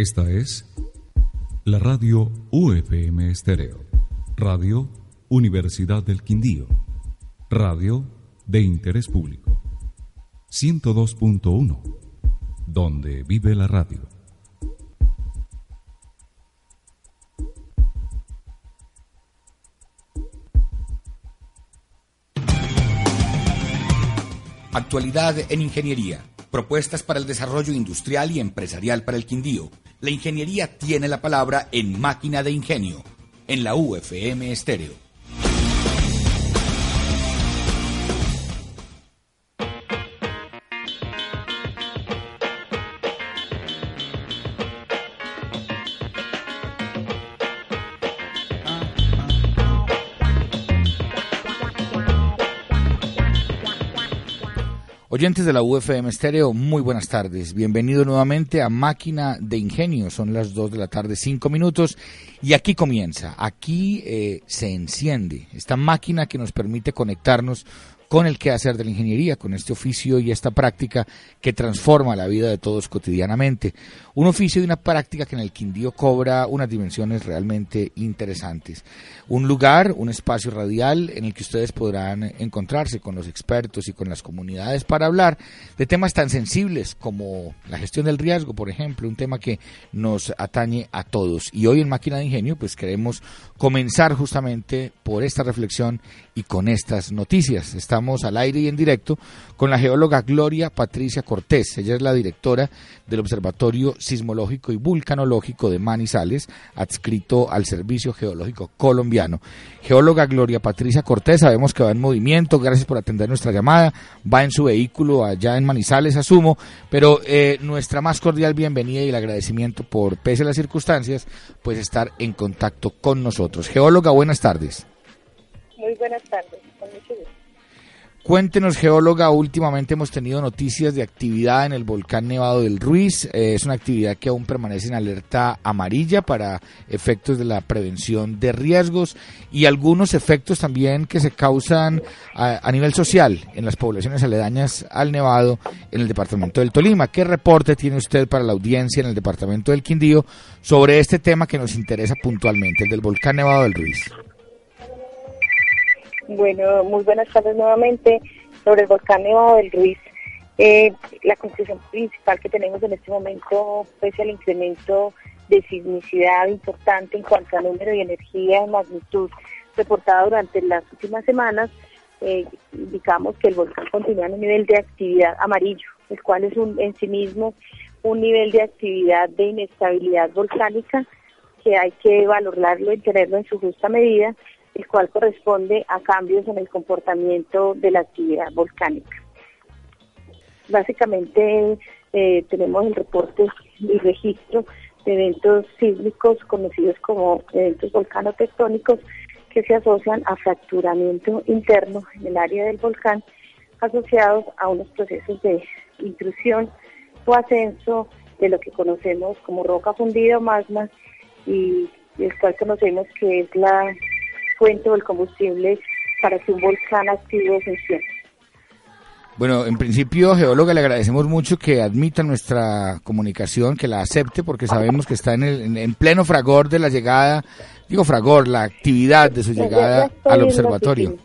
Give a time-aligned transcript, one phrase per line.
[0.00, 0.64] Esta es
[1.66, 3.84] la radio UFM Estéreo,
[4.34, 4.88] Radio
[5.28, 6.66] Universidad del Quindío,
[7.50, 8.06] radio
[8.46, 9.60] de interés público,
[10.50, 11.98] 102.1,
[12.66, 14.08] donde vive la radio.
[24.72, 26.24] Actualidad en ingeniería.
[26.50, 29.70] Propuestas para el desarrollo industrial y empresarial para el Quindío.
[30.00, 33.04] La ingeniería tiene la palabra en Máquina de Ingenio,
[33.46, 35.09] en la UFM Estéreo.
[55.20, 57.52] Oyentes de la UFM Estéreo, muy buenas tardes.
[57.52, 60.08] Bienvenido nuevamente a Máquina de Ingenio.
[60.08, 61.98] Son las 2 de la tarde, 5 minutos.
[62.40, 67.66] Y aquí comienza, aquí eh, se enciende esta máquina que nos permite conectarnos
[68.10, 71.06] con el quehacer de la ingeniería, con este oficio y esta práctica
[71.40, 73.72] que transforma la vida de todos cotidianamente.
[74.16, 78.84] Un oficio y una práctica que en el Quindío cobra unas dimensiones realmente interesantes.
[79.28, 83.92] Un lugar, un espacio radial en el que ustedes podrán encontrarse con los expertos y
[83.92, 85.38] con las comunidades para hablar
[85.78, 89.60] de temas tan sensibles como la gestión del riesgo, por ejemplo, un tema que
[89.92, 91.48] nos atañe a todos.
[91.52, 93.22] Y hoy en Máquina de Ingenio, pues queremos
[93.56, 96.00] comenzar justamente por esta reflexión
[96.34, 97.74] y con estas noticias.
[97.74, 99.18] Estamos al aire y en directo
[99.56, 101.76] con la geóloga Gloria Patricia Cortés.
[101.76, 102.70] Ella es la directora
[103.06, 109.40] del Observatorio Sismológico y Vulcanológico de Manizales, adscrito al Servicio Geológico Colombiano.
[109.82, 113.92] Geóloga Gloria Patricia Cortés, sabemos que va en movimiento, gracias por atender nuestra llamada,
[114.32, 116.56] va en su vehículo allá en Manizales, asumo,
[116.88, 121.26] pero eh, nuestra más cordial bienvenida y el agradecimiento por, pese a las circunstancias,
[121.62, 123.68] pues estar en contacto con nosotros.
[123.68, 124.86] Geóloga, buenas tardes.
[125.76, 127.39] Muy buenas tardes, con mucho gusto.
[128.22, 133.24] Cuéntenos, geóloga, últimamente hemos tenido noticias de actividad en el volcán Nevado del Ruiz.
[133.32, 138.38] Eh, es una actividad que aún permanece en alerta amarilla para efectos de la prevención
[138.38, 139.16] de riesgos
[139.50, 142.02] y algunos efectos también que se causan
[142.34, 145.58] a, nivel social en las poblaciones aledañas al Nevado
[145.90, 147.08] en el departamento del Tolima.
[147.08, 150.26] ¿Qué reporte tiene usted para la audiencia en el departamento del Quindío
[150.60, 154.04] sobre este tema que nos interesa puntualmente, el del volcán Nevado del Ruiz?
[156.32, 158.20] Bueno, muy buenas tardes nuevamente
[158.62, 159.98] sobre el volcán Nevado del Ruiz.
[160.58, 160.92] Eh,
[161.24, 165.12] la conclusión principal que tenemos en este momento, pese al incremento
[165.48, 169.28] de sismicidad importante en cuanto a número y energía en magnitud
[169.76, 171.68] reportada durante las últimas semanas,
[172.20, 176.56] eh, indicamos que el volcán continúa en un nivel de actividad amarillo, el cual es
[176.56, 177.54] un, en sí mismo
[178.04, 181.04] un nivel de actividad de inestabilidad volcánica
[181.64, 184.36] que hay que valorarlo y tenerlo en su justa medida
[184.74, 189.16] el cual corresponde a cambios en el comportamiento de la actividad volcánica.
[190.68, 191.78] Básicamente
[192.12, 193.46] eh, tenemos el reporte
[193.78, 194.64] y registro
[195.04, 199.00] de eventos sísmicos conocidos como eventos volcanotectónicos
[199.50, 203.22] que se asocian a fracturamiento interno en el área del volcán
[203.80, 205.62] asociados a unos procesos de
[205.98, 206.70] intrusión
[207.26, 208.08] o ascenso
[208.38, 210.88] de lo que conocemos como roca fundida o magma
[211.46, 213.94] y el cual conocemos que es la
[214.60, 215.80] fuente del combustible
[216.22, 218.04] para que un volcán activo funcione.
[219.38, 224.66] Bueno, en principio, geóloga, le agradecemos mucho que admita nuestra comunicación, que la acepte, porque
[224.66, 227.42] sabemos que está en, el, en, pleno fragor de la llegada,
[227.88, 231.16] digo fragor, la actividad de su llegada al observatorio.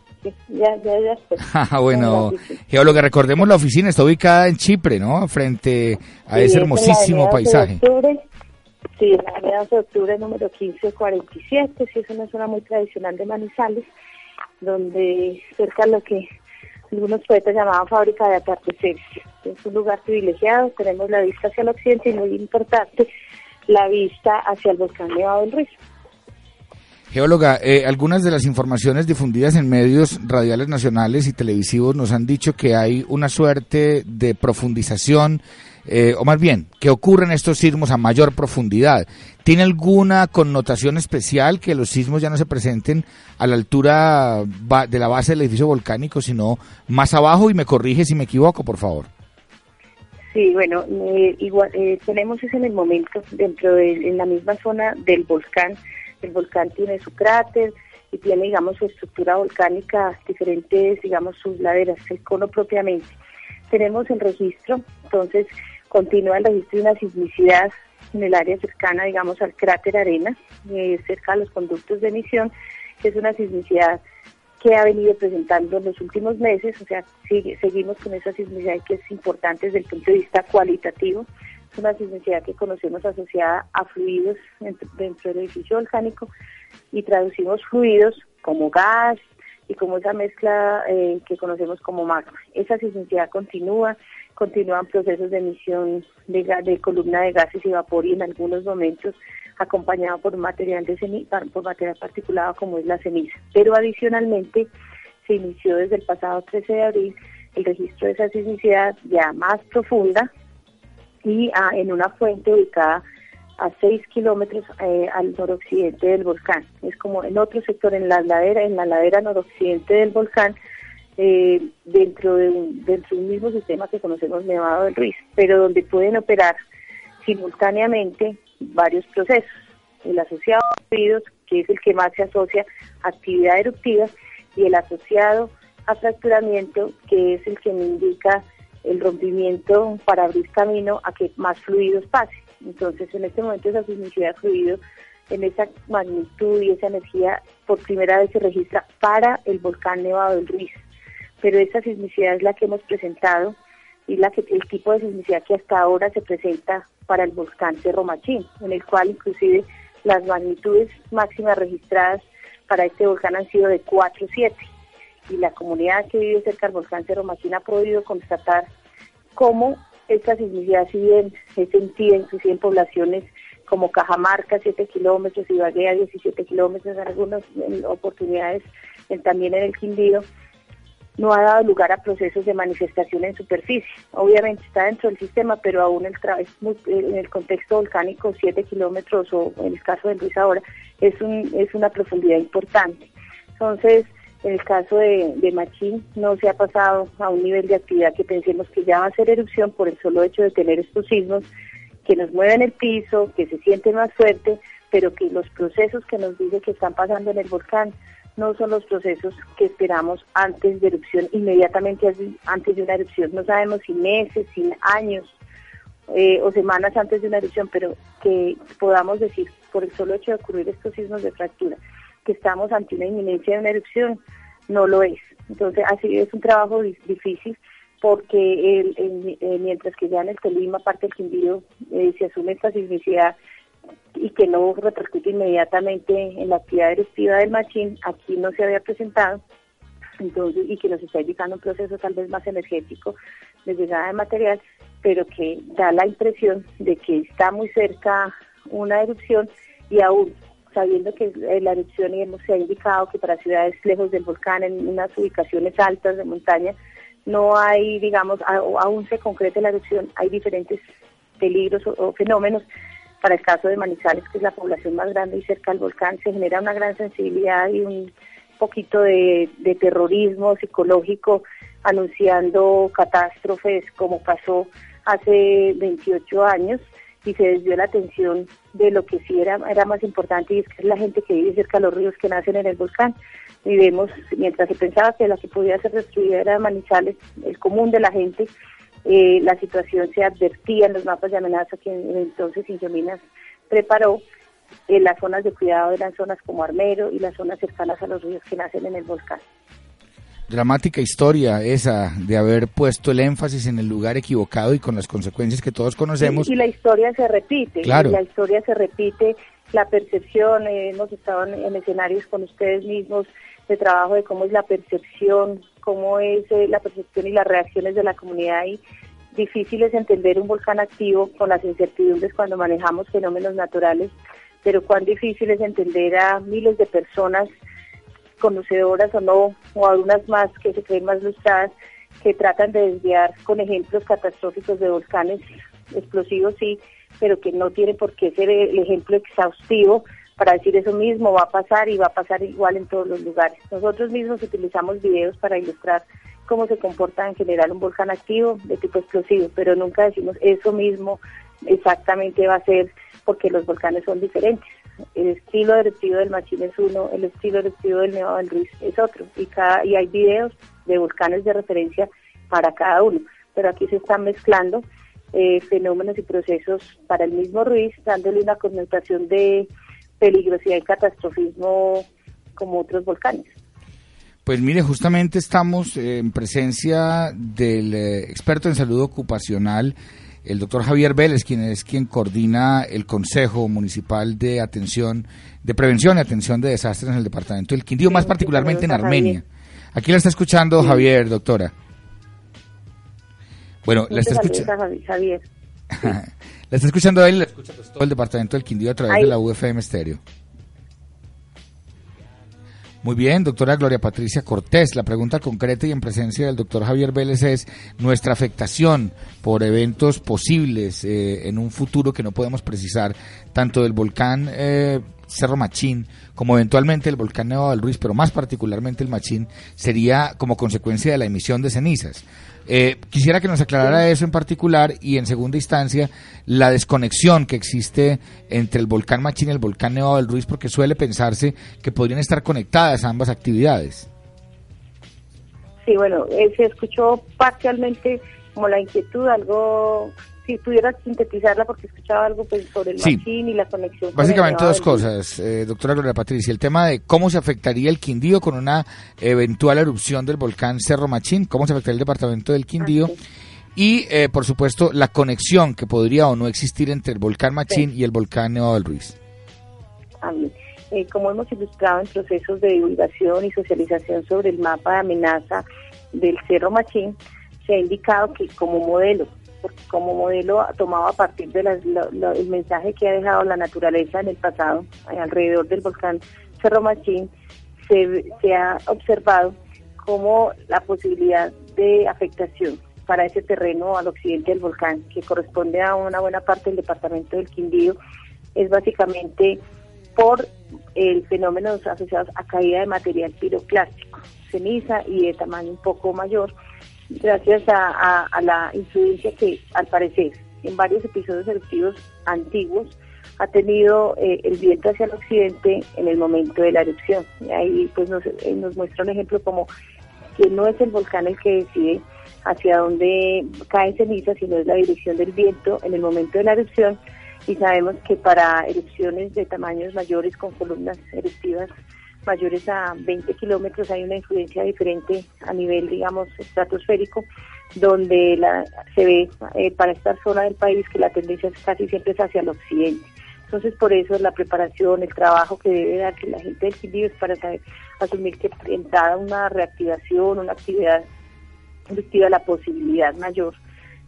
[0.48, 1.38] Ya, ya, ya
[1.72, 2.32] ah, bueno,
[2.70, 5.28] geóloga, recordemos la oficina, está ubicada en Chipre, ¿no?
[5.28, 7.82] Frente a ese hermosísimo paisaje.
[9.00, 13.84] Sí, la avenida de octubre número 1547, sí, es una zona muy tradicional de Manizales,
[14.62, 16.28] donde cerca de lo que
[16.92, 19.04] algunos poetas llamaban fábrica de atardeceres.
[19.44, 23.08] Es un lugar privilegiado, tenemos la vista hacia el occidente y muy importante,
[23.68, 25.70] la vista hacia el volcán Nevado del Ruiz.
[27.12, 32.26] Geóloga, eh, algunas de las informaciones difundidas en medios radiales nacionales y televisivos nos han
[32.26, 35.42] dicho que hay una suerte de profundización
[35.88, 39.08] eh, o más bien, que ocurren estos sismos a mayor profundidad.
[39.44, 43.06] ¿Tiene alguna connotación especial que los sismos ya no se presenten
[43.38, 47.50] a la altura de la base del edificio volcánico, sino más abajo?
[47.50, 49.06] Y me corrige si me equivoco, por favor.
[50.34, 54.56] Sí, bueno, eh, igual eh, tenemos eso en el momento dentro de en la misma
[54.56, 55.76] zona del volcán.
[56.22, 57.72] El volcán tiene su cráter
[58.12, 63.08] y tiene, digamos, su estructura volcánica, diferentes, digamos, sus laderas, el cono propiamente.
[63.70, 65.48] Tenemos el registro, entonces
[65.96, 67.72] continúa el registro de una sismicidad
[68.14, 70.36] en el área cercana, digamos, al cráter Arena,
[70.70, 72.52] eh, cerca de los conductos de emisión,
[73.02, 74.02] que es una sismicidad
[74.62, 78.76] que ha venido presentando en los últimos meses, o sea, sigue, seguimos con esa sismicidad
[78.86, 81.26] que es importante desde el punto de vista cualitativo,
[81.72, 86.28] es una sismicidad que conocemos asociada a fluidos dentro, del edificio volcánico
[86.92, 89.18] y traducimos fluidos como gas
[89.70, 92.38] y como esa mezcla eh, que conocemos como magma.
[92.54, 93.96] Esa sismicidad continúa,
[94.36, 99.16] continúan procesos de emisión de, columna de gases y vapor y en algunos momentos
[99.58, 103.34] acompañado por material de por material particulado como es la ceniza.
[103.54, 104.68] Pero adicionalmente
[105.26, 107.16] se inició desde el pasado 13 de abril
[107.56, 110.32] el registro de esa sismicidad ya más profunda
[111.24, 113.02] y ah, en una fuente ubicada
[113.58, 116.66] a 6 kilómetros eh, al noroccidente del volcán.
[116.82, 120.56] Es como en otro sector, en la ladera, en la ladera noroccidente del volcán,
[121.18, 126.56] eh, dentro, de un, mismo sistema que conocemos Nevado del Ruiz, pero donde pueden operar
[127.26, 129.50] simultáneamente varios procesos.
[130.04, 132.66] El asociado a fluidos, que es el que más se asocia
[133.04, 134.06] a actividad eruptiva,
[134.56, 135.50] y el asociado
[135.88, 138.44] a fracturamiento, que es el que me indica
[138.84, 142.40] el rompimiento para abrir camino a que más fluidos pasen.
[142.66, 144.80] Entonces, en este momento esa sismicidad de fluido,
[145.30, 150.36] en esa magnitud y esa energía, por primera vez se registra para el volcán Nevado
[150.36, 150.72] del Ruiz
[151.42, 153.56] pero esa sismicidad es la que hemos presentado
[154.08, 157.76] y la que el tipo de sismicidad que hasta ahora se presenta para el volcán
[157.78, 159.64] Cerro Machín, en el cual inclusive
[160.04, 162.22] las magnitudes máximas registradas
[162.68, 164.56] para este volcán han sido de 4 7
[165.30, 168.66] y la comunidad que vive cerca del volcán Cerro Machín ha podido constatar
[169.34, 169.76] cómo
[170.08, 173.24] esta sismicidad, si bien es sentida inclusive en poblaciones
[173.66, 177.44] como Cajamarca, 7 kilómetros, y Baguea, 17 kilómetros, en algunas
[177.88, 178.62] oportunidades
[179.24, 180.22] también en el Quindío,
[181.18, 183.86] no ha dado lugar a procesos de manifestación en superficie.
[184.12, 186.16] Obviamente está dentro del sistema, pero aún el
[186.88, 190.62] en el contexto volcánico, 7 kilómetros o en el caso de Luis ahora,
[191.02, 193.10] es, un, es una profundidad importante.
[193.54, 194.06] Entonces,
[194.44, 198.24] en el caso de, Machín no se ha pasado a un nivel de actividad que
[198.24, 201.44] pensemos que ya va a ser erupción por el solo hecho de tener estos sismos
[202.06, 204.60] que nos mueven el piso, que se siente más fuerte,
[204.92, 207.92] pero que los procesos que nos dice que están pasando en el volcán
[208.38, 212.14] no son los procesos que esperamos antes de erupción, inmediatamente
[212.46, 213.32] antes de una erupción.
[213.34, 215.26] No sabemos si meses, si años
[216.14, 220.32] eh, o semanas antes de una erupción, pero que podamos decir, por el solo hecho
[220.32, 221.78] de ocurrir estos sismos de fractura,
[222.26, 224.20] que estamos ante una inminencia de una erupción,
[224.68, 225.20] no lo es.
[225.50, 227.58] Entonces, así es un trabajo difícil
[228.02, 232.52] porque el, eh, mientras que ya en el Tolima, parte del Quindío, eh, se asume
[232.52, 233.36] esta sismicidad
[234.16, 238.80] y que no repercute inmediatamente en la actividad eruptiva del machín, aquí no se había
[238.80, 239.42] presentado,
[240.20, 243.16] y que nos está indicando un proceso tal vez más energético
[243.66, 244.62] de llegada de material,
[245.02, 248.34] pero que da la impresión de que está muy cerca
[248.70, 249.50] una erupción
[249.90, 250.34] y aún
[250.74, 254.64] sabiendo que la erupción y hemos, se ha indicado que para ciudades lejos del volcán,
[254.64, 256.74] en unas ubicaciones altas de montaña,
[257.26, 260.80] no hay, digamos, aún se concreta la erupción, hay diferentes
[261.40, 262.64] peligros o fenómenos
[263.26, 266.20] para el caso de Manizales, que es la población más grande y cerca del volcán,
[266.24, 268.12] se genera una gran sensibilidad y un
[268.60, 271.42] poquito de, terrorismo psicológico
[271.82, 274.68] anunciando catástrofes como pasó
[275.06, 276.80] hace 28 años
[277.26, 280.68] y se desvió la atención de lo que sí era, era más importante y es
[280.68, 283.16] que es la gente que vive cerca de los ríos que nacen en el volcán.
[283.64, 287.90] Y vemos, mientras se pensaba que la que podía ser destruida era Manizales, el común
[287.90, 288.46] de la gente,
[289.06, 293.20] eh, la situación se advertía en los mapas de amenaza que entonces Ingeminas
[293.70, 294.20] preparó.
[294.88, 298.24] Eh, las zonas de cuidado eran zonas como Armero y las zonas cercanas a los
[298.24, 299.40] ríos que nacen en el volcán.
[300.50, 305.08] Dramática historia esa de haber puesto el énfasis en el lugar equivocado y con las
[305.08, 306.50] consecuencias que todos conocemos.
[306.50, 308.10] Y, la historia se repite, claro.
[308.10, 309.36] la historia se repite,
[309.72, 313.28] la percepción, eh, hemos estado en escenarios con ustedes mismos
[313.68, 317.96] de trabajo de cómo es la percepción cómo es eh, la percepción y las reacciones
[317.96, 318.80] de la comunidad y
[319.38, 324.10] difícil es entender un volcán activo con las incertidumbres cuando manejamos fenómenos naturales,
[324.64, 327.48] pero cuán difícil es entender a miles de personas
[328.40, 331.72] conocedoras o no, o a unas más que se creen más lustradas,
[332.24, 335.42] que tratan de desviar con ejemplos catastróficos de volcanes
[335.94, 336.80] explosivos, sí,
[337.20, 340.04] pero que no tiene por qué ser el ejemplo exhaustivo
[340.36, 343.22] para decir eso mismo va a pasar y va a pasar igual en todos los
[343.22, 343.58] lugares.
[343.72, 346.04] Nosotros mismos utilizamos videos para ilustrar
[346.46, 350.72] cómo se comporta en general un volcán activo de tipo explosivo, pero nunca decimos eso
[350.72, 351.20] mismo
[351.66, 352.92] exactamente va a ser
[353.24, 354.70] porque los volcanes son diferentes.
[355.14, 358.98] El estilo eruptivo del Machín es uno, el estilo eruptivo del Nevado del Ruiz es
[359.00, 360.54] otro, y, cada, y hay videos
[360.86, 362.08] de volcanes de referencia
[362.50, 363.20] para cada uno,
[363.54, 364.84] pero aquí se están mezclando
[365.34, 369.68] eh, fenómenos y procesos para el mismo Ruiz, dándole una connotación de
[370.20, 372.06] peligrosidad y catastrofismo
[372.56, 373.46] como otros volcanes.
[374.44, 379.96] Pues mire, justamente estamos en presencia del eh, experto en salud ocupacional,
[380.44, 385.28] el doctor Javier Vélez, quien es quien coordina el Consejo Municipal de Atención,
[385.64, 389.44] de Prevención y Atención de Desastres en el Departamento del Quindío, más particularmente en Armenia.
[389.94, 391.74] Aquí la está escuchando Javier, doctora.
[393.84, 394.74] Bueno, la está escuchando.
[395.08, 395.42] Javier.
[396.76, 399.28] la está escuchando él, la escucha pues todo el Departamento del Quindío a través de
[399.28, 400.20] la UFM Estéreo.
[403.02, 404.94] Muy bien, doctora Gloria Patricia Cortés.
[404.94, 407.66] La pregunta concreta y en presencia del doctor Javier Vélez es
[407.98, 413.16] nuestra afectación por eventos posibles eh, en un futuro que no podemos precisar,
[413.54, 418.32] tanto del volcán eh, Cerro Machín como eventualmente el volcán Nevado del Ruiz, pero más
[418.32, 422.26] particularmente el Machín, sería como consecuencia de la emisión de cenizas.
[422.68, 426.10] Eh, quisiera que nos aclarara eso en particular y en segunda instancia
[426.46, 428.20] la desconexión que existe
[428.50, 431.54] entre el volcán Machín y el volcán Nevado del Ruiz porque suele pensarse
[431.84, 434.10] que podrían estar conectadas ambas actividades.
[435.86, 438.20] Sí, bueno, eh, se escuchó parcialmente
[438.56, 440.12] como la inquietud, algo
[440.46, 444.12] si pudieras sintetizarla porque escuchaba algo pues, sobre el machín y la conexión.
[444.16, 446.52] Básicamente dos cosas, eh, doctora Gloria Patricia.
[446.52, 448.86] El tema de cómo se afectaría el Quindío con una
[449.20, 453.10] eventual erupción del volcán Cerro Machín, cómo se afectaría el departamento del Quindío.
[453.76, 457.92] Y, eh, por supuesto, la conexión que podría o no existir entre el volcán Machín
[457.94, 459.20] y el volcán Nevado del Ruiz.
[460.92, 465.66] Eh, como hemos ilustrado en procesos de divulgación y socialización sobre el mapa de amenaza
[466.14, 467.18] del Cerro Machín,
[467.66, 469.28] se ha indicado que como modelo
[469.90, 474.36] como modelo tomado a partir del el mensaje que ha dejado la naturaleza en el
[474.36, 476.20] pasado eh, alrededor del volcán
[476.62, 477.30] Cerro Machín,
[477.88, 479.54] se, ha observado
[480.06, 485.96] como la posibilidad de afectación para ese terreno al occidente del volcán, que corresponde a
[485.96, 487.96] una buena parte del departamento del Quindío,
[488.56, 489.60] es básicamente
[490.16, 490.48] por
[490.96, 494.20] el fenómeno asociados a caída de material piroclástico,
[494.50, 496.54] ceniza y de tamaño un poco mayor,
[497.10, 500.32] gracias a, la influencia que al parecer
[500.64, 501.96] en varios episodios eruptivos
[502.26, 502.98] antiguos
[503.40, 507.26] ha tenido eh, el viento hacia el occidente en el momento de la erupción.
[507.52, 509.68] Ahí pues nos, eh, nos muestra un ejemplo como
[510.38, 512.02] que no es el volcán el que decide
[512.46, 516.54] hacia dónde cae ceniza, sino es la dirección del viento en el momento de la
[516.54, 516.98] erupción.
[517.48, 521.70] Y sabemos que para erupciones de tamaños mayores con columnas eruptivas
[522.26, 527.24] mayores a 20 kilómetros hay una influencia diferente a nivel, digamos, estratosférico,
[527.76, 532.14] donde la, se ve eh, para esta zona del país que la tendencia casi siempre
[532.14, 533.06] es hacia el occidente.
[533.46, 537.08] Entonces, por eso la preparación, el trabajo que debe dar que la gente del Quindío
[537.08, 537.62] es para saber
[538.00, 541.04] asumir que entrada una reactivación, una actividad
[541.86, 543.54] productiva, la posibilidad mayor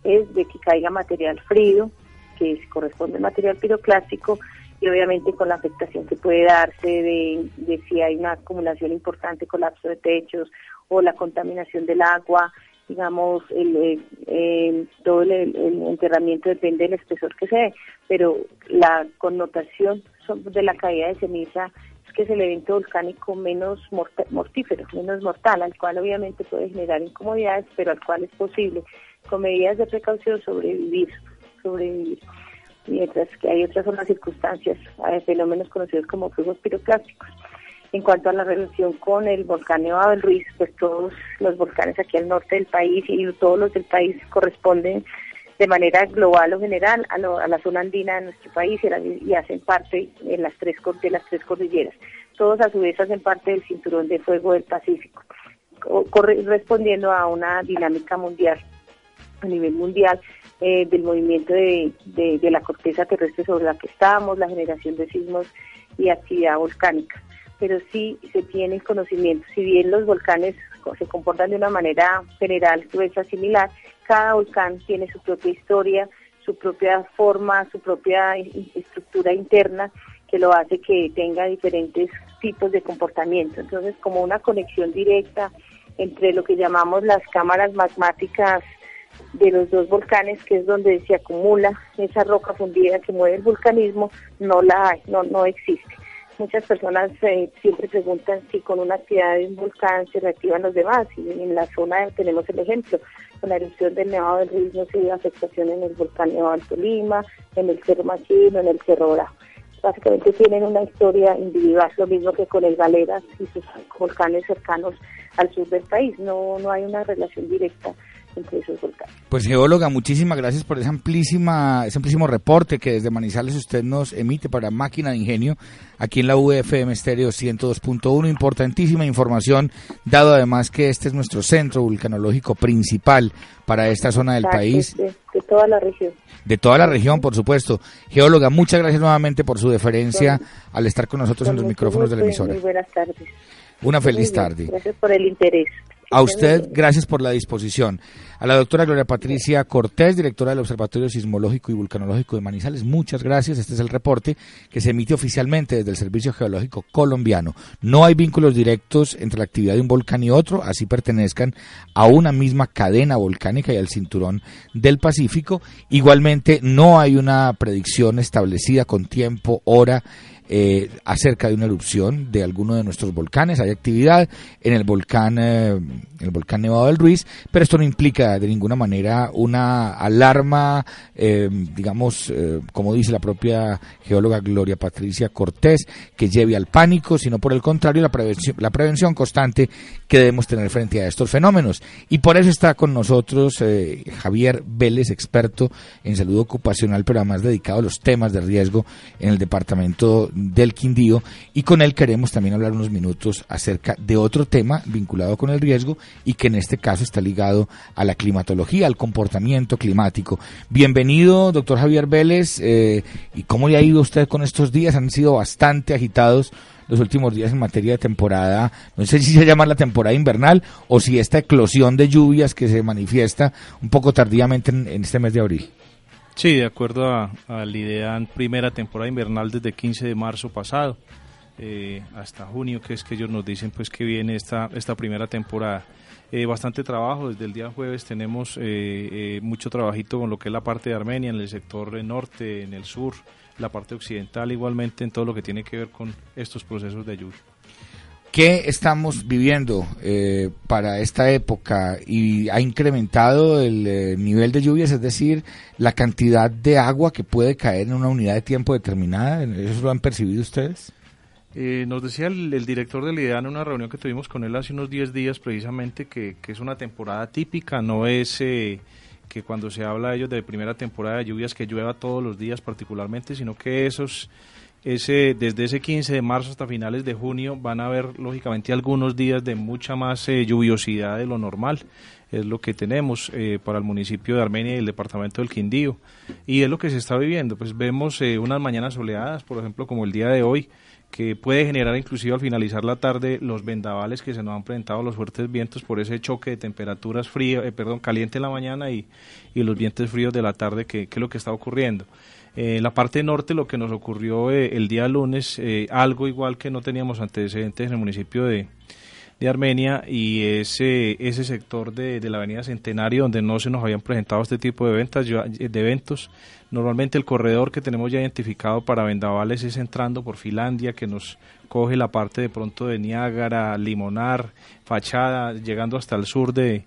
[0.03, 1.91] es de que caiga material frío,
[2.37, 4.39] que corresponde al material piroclástico,
[4.79, 9.87] y obviamente con la afectación que puede darse de, si hay una acumulación importante, colapso
[9.87, 10.49] de techos
[10.87, 12.53] o la contaminación del agua,
[12.87, 13.99] digamos, el,
[15.03, 17.73] todo el, enterramiento depende del espesor que se dé,
[18.07, 21.71] pero la connotación de la caída de ceniza
[22.05, 27.01] es que es el evento volcánico menos mortífero, menos mortal, al cual obviamente puede generar
[27.01, 28.83] incomodidades, pero al cual es posible,
[29.27, 31.09] con medidas de precaución, sobrevivir,
[31.61, 32.19] sobrevivir
[32.87, 37.29] mientras que hay otras otras circunstancias, hay fenómenos conocidos como fuegos piroclásticos.
[37.93, 41.97] En cuanto a la relación con el volcán Nevado del Ruiz, pues todos los volcanes
[41.97, 45.05] aquí al norte del país y todos los del país corresponden
[45.57, 50.09] de manera global o general a, la zona andina de nuestro país y, hacen parte
[50.25, 51.95] en las tres, de las tres cordilleras.
[52.37, 55.23] Todos a su vez hacen parte del cinturón de fuego del Pacífico,
[56.45, 58.59] respondiendo a una dinámica mundial
[59.41, 60.19] a nivel mundial
[60.59, 65.07] eh, del movimiento de, de, la corteza terrestre sobre la que estamos, la generación de
[65.07, 65.47] sismos
[65.97, 67.21] y actividad volcánica.
[67.59, 70.55] Pero sí se tiene el conocimiento, si bien los volcanes
[70.97, 73.69] se comportan de una manera general, gruesa, similar,
[74.03, 76.09] cada volcán tiene su propia historia,
[76.45, 79.91] su propia forma, su propia estructura interna
[80.29, 82.09] que lo hace que tenga diferentes
[82.41, 83.61] tipos de comportamiento.
[83.61, 85.51] Entonces, como una conexión directa
[85.97, 88.63] entre lo que llamamos las cámaras magmáticas
[89.33, 93.41] de los dos volcanes, que es donde se acumula esa roca fundida que mueve el
[93.41, 95.95] vulcanismo, no la hay, no, no existe.
[96.37, 100.73] Muchas personas eh, siempre preguntan si con una actividad de un volcán se reactivan los
[100.73, 102.99] demás, y en la zona tenemos el ejemplo,
[103.39, 106.67] con la erupción del Nevado del no se dio afectación en el volcán Nevado del
[106.67, 109.31] Tolima, en el Cerro Machino, en el Cerro Bravo.
[109.81, 113.63] Básicamente tienen una historia individual, lo mismo que con el Galeras y sus
[113.97, 114.93] volcanes cercanos
[115.37, 117.93] al sur del país, no, no hay una relación directa
[118.37, 119.15] entre esos volcanes.
[119.29, 124.13] Pues geóloga, muchísimas gracias por esa amplísima, ese amplísimo reporte que desde Manizales usted nos
[124.13, 125.57] emite para Máquina de Ingenio
[125.97, 128.29] aquí en la UFM Estéreo 102.1.
[128.29, 129.71] Importantísima información,
[130.05, 133.33] dado además que este es nuestro centro vulcanológico principal
[133.65, 134.95] para esta zona del país.
[134.95, 136.13] De, de, toda la región.
[136.45, 137.81] De toda la región, por supuesto.
[138.09, 140.39] Geóloga, muchas gracias nuevamente por su deferencia
[140.71, 142.53] al estar con nosotros en los micrófonos de la emisora.
[142.53, 143.15] Muy buenas tardes.
[143.81, 144.65] Una feliz tarde.
[144.65, 145.67] Gracias por el interés.
[146.09, 147.99] A usted, gracias por la disposición.
[148.39, 153.23] A la doctora Gloria Patricia Cortés, directora del Observatorio Sismológico y Vulcanológico de Manizales, muchas
[153.23, 153.57] gracias.
[153.57, 154.37] Este es el reporte
[154.69, 157.55] que se emite oficialmente desde el Servicio Geológico Colombiano.
[157.81, 161.53] No hay vínculos directos entre la actividad de un volcán y otro, así pertenezcan
[161.93, 164.41] a una misma cadena volcánica y al cinturón
[164.73, 165.61] del Pacífico.
[165.89, 170.05] Igualmente, no hay una predicción establecida con tiempo, hora,
[170.49, 173.59] eh, acerca de una erupción de alguno de nuestros volcanes.
[173.59, 174.27] Hay actividad
[174.61, 175.79] en el volcán, eh,
[176.19, 180.85] el volcán Nevado del Ruiz, pero esto no implica de ninguna manera una alarma,
[181.15, 185.85] eh, digamos, eh, como dice la propia geóloga Gloria Patricia Cortés,
[186.15, 189.69] que lleve al pánico, sino por el contrario la prevención, la prevención constante
[190.07, 191.81] que debemos tener frente a estos fenómenos.
[192.09, 195.71] Y por eso está con nosotros eh, Javier Vélez, experto
[196.03, 198.85] en salud ocupacional, pero además dedicado a los temas de riesgo
[199.19, 204.17] en el departamento del Quindío y con él queremos también hablar unos minutos acerca de
[204.17, 208.15] otro tema vinculado con el riesgo y que en este caso está ligado a la
[208.15, 210.39] climatología, al comportamiento climático.
[210.69, 213.03] Bienvenido, doctor Javier Vélez, eh,
[213.33, 214.95] ¿y cómo le ha ido usted con estos días?
[214.95, 216.51] Han sido bastante agitados
[216.87, 220.63] los últimos días en materia de temporada, no sé si se llama la temporada invernal
[220.87, 223.51] o si esta eclosión de lluvias que se manifiesta
[223.81, 225.69] un poco tardíamente en, en este mes de abril.
[226.37, 230.95] Sí, de acuerdo a, la idea primera temporada invernal desde 15 de marzo pasado
[231.57, 235.25] eh, hasta junio, que es que ellos nos dicen pues que viene esta, esta primera
[235.25, 235.83] temporada.
[236.31, 240.53] Eh, bastante trabajo, desde el día jueves tenemos eh, mucho trabajito con lo que es
[240.53, 243.15] la parte de Armenia, en el sector norte, en el sur,
[243.57, 247.17] la parte occidental igualmente, en todo lo que tiene que ver con estos procesos de
[247.17, 247.39] lluvia.
[248.31, 251.97] ¿Qué estamos viviendo eh, para esta época?
[252.05, 255.43] ¿Y ha incrementado el eh, nivel de lluvias, es decir,
[255.77, 259.43] la cantidad de agua que puede caer en una unidad de tiempo determinada?
[259.43, 260.91] ¿Eso lo han percibido ustedes?
[261.55, 264.55] Eh, nos decía el, el, director del IDEA en una reunión que tuvimos con él
[264.55, 268.79] hace unos 10 días precisamente que, que, es una temporada típica, no es eh,
[269.27, 272.37] que cuando se habla de ellos de primera temporada de lluvias que llueva todos los
[272.37, 274.29] días particularmente, sino que esos
[274.83, 279.15] ese, desde ese 15 de marzo hasta finales de junio van a haber lógicamente algunos
[279.15, 281.79] días de mucha más eh, lluviosidad de lo normal.
[282.31, 285.97] Es lo que tenemos eh, para el municipio de Armenia y el departamento del Quindío.
[286.45, 287.55] Y es lo que se está viviendo.
[287.55, 290.69] Pues vemos eh, unas mañanas soleadas, por ejemplo, como el día de hoy,
[291.09, 295.01] que puede generar inclusive al finalizar la tarde los vendavales que se nos han presentado,
[295.03, 298.91] los fuertes vientos por ese choque de temperaturas frío, eh, perdón, caliente en la mañana
[298.91, 299.05] y,
[299.55, 302.05] y los vientos fríos de la tarde, que, que es lo que está ocurriendo.
[302.57, 306.27] Eh, en la parte norte lo que nos ocurrió eh, el día lunes, eh, algo
[306.27, 308.67] igual que no teníamos antecedentes en el municipio de,
[309.47, 314.01] Armenia y ese, ese sector de, de, la avenida Centenario donde no se nos habían
[314.01, 316.31] presentado este tipo de, ventas, de eventos.
[316.71, 321.37] Normalmente el corredor que tenemos ya identificado para vendavales es entrando por Finlandia, que nos
[321.67, 324.53] coge la parte de pronto de Niágara, Limonar,
[324.85, 326.85] Fachada, llegando hasta el sur de,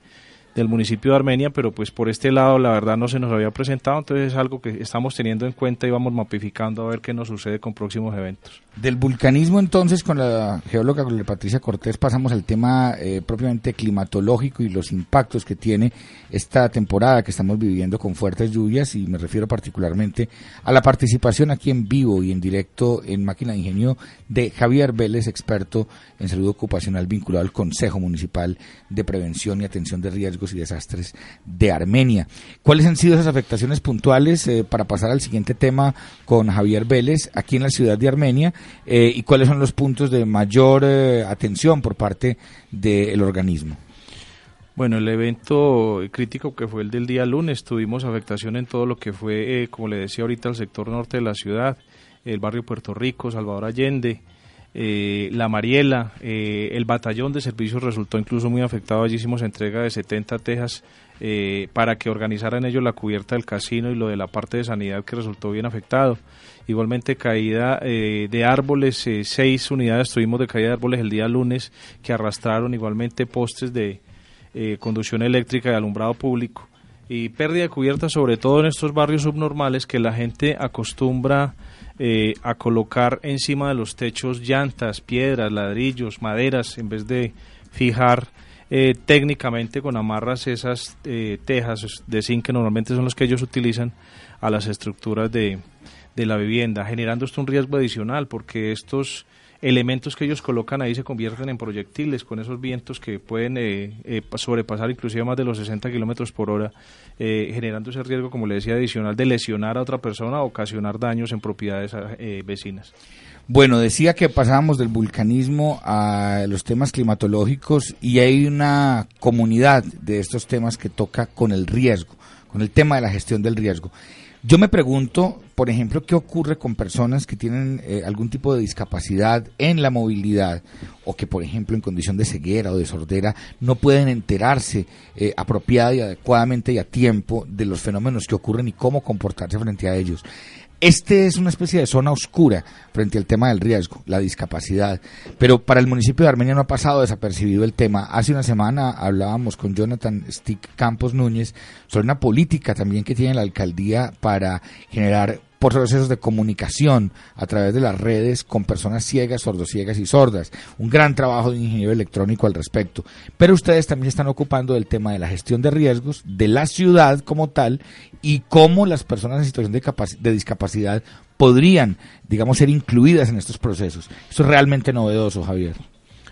[0.55, 3.51] del municipio de Armenia, pero pues por este lado la verdad no se nos había
[3.51, 7.15] presentado, entonces es algo que estamos teniendo en cuenta y vamos mapificando a ver qué
[7.15, 8.63] nos sucede con próximos eventos.
[8.77, 14.69] Del vulcanismo entonces con la geóloga Patricia Cortés pasamos al tema eh, propiamente climatológico y
[14.69, 15.93] los impactos que tiene
[16.31, 20.29] esta temporada que estamos viviendo con fuertes lluvias y me refiero particularmente
[20.65, 23.97] a la participación aquí en vivo y en directo en Máquina de Ingenio
[24.29, 28.59] de Javier Vélez, experto en salud ocupacional vinculado al Consejo Municipal
[28.89, 32.27] de Prevención y Atención de Riesgos y Desastres de Armenia.
[32.63, 37.31] ¿Cuáles han sido esas afectaciones puntuales eh, para pasar al siguiente tema con Javier Vélez
[37.35, 38.53] aquí en la ciudad de Armenia?
[38.87, 42.39] eh, y cuáles son los puntos de mayor eh, atención por parte
[42.71, 43.77] del organismo.
[44.77, 48.97] Bueno, el evento crítico que fue el del día lunes, tuvimos afectación en todo lo
[48.97, 51.77] que fue, como le decía ahorita, el sector norte de la ciudad,
[52.25, 54.23] el barrio Puerto Rico, Salvador Allende,
[54.75, 59.03] eh, La Mariela, eh, el batallón de servicios resultó incluso muy afectado.
[59.03, 60.85] Allí hicimos entrega de 70 tejas
[61.21, 64.65] eh, para que organizaran ellos la cubierta del casino y lo de la parte de
[64.65, 66.19] sanidad que resultó bien afectado.
[66.67, 71.27] Igualmente caída eh, de árboles, eh, seis unidades tuvimos de caída de árboles el día
[71.27, 74.01] lunes que arrastraron igualmente postes de
[74.55, 76.69] eh, conducción eléctrica y alumbrado público.
[77.09, 81.55] Y pérdida de cubierta sobre todo en estos barrios subnormales que la gente acostumbra
[82.03, 87.35] eh, a colocar encima de los techos llantas, piedras, ladrillos, maderas, en vez de
[87.73, 88.29] fijar
[88.71, 93.43] eh, técnicamente con amarras esas eh, tejas de zinc que normalmente son las que ellos
[93.43, 93.93] utilizan
[94.41, 95.59] a las estructuras de,
[96.17, 99.27] de la vivienda, generando esto un riesgo adicional porque estos
[99.63, 104.01] elementos que ellos colocan ahí se convierten en proyectiles con esos vientos que pueden eh,
[104.05, 106.73] eh, sobrepasar inclusive más de los 60 kilómetros por hora,
[107.19, 110.99] eh, generando ese riesgo, como le decía, adicional de lesionar a otra persona o ocasionar
[110.99, 111.95] daños en propiedades
[112.45, 112.93] vecinas.
[113.47, 120.21] Bueno, decía que pasábamos del vulcanismo a los temas climatológicos y hay una comunidad de
[120.21, 122.15] estos temas que toca con el riesgo,
[122.49, 123.91] con el tema de la gestión del riesgo.
[124.43, 128.63] Yo me pregunto, por ejemplo, qué ocurre con personas que tienen eh, algún tipo de
[128.63, 130.63] discapacidad en la movilidad
[131.05, 135.35] o que, por ejemplo, en condición de ceguera o de sordera no pueden enterarse eh,
[135.37, 139.91] apropiada y adecuadamente y a tiempo de los fenómenos que ocurren y cómo comportarse frente
[139.91, 140.25] a ellos.
[140.81, 142.65] Este es una especie de zona oscura
[142.95, 144.99] frente al tema del riesgo, la discapacidad.
[145.39, 148.05] Pero para el municipio de Armenia no ha pasado desapercibido el tema.
[148.05, 151.55] Hace una semana hablábamos con Jonathan Stick Campos Núñez
[151.87, 157.47] sobre una política también que tiene la alcaldía para generar por procesos de comunicación a
[157.47, 160.51] través de las redes con personas ciegas, sordociegas y sordas.
[160.79, 163.05] Un gran trabajo de ingeniero electrónico al respecto.
[163.37, 167.21] Pero ustedes también están ocupando del tema de la gestión de riesgos, de la ciudad
[167.21, 167.83] como tal
[168.23, 169.83] y cómo las personas en situación de,
[170.21, 171.03] de discapacidad
[171.37, 174.09] podrían, digamos, ser incluidas en estos procesos.
[174.31, 175.77] Eso es realmente novedoso, Javier.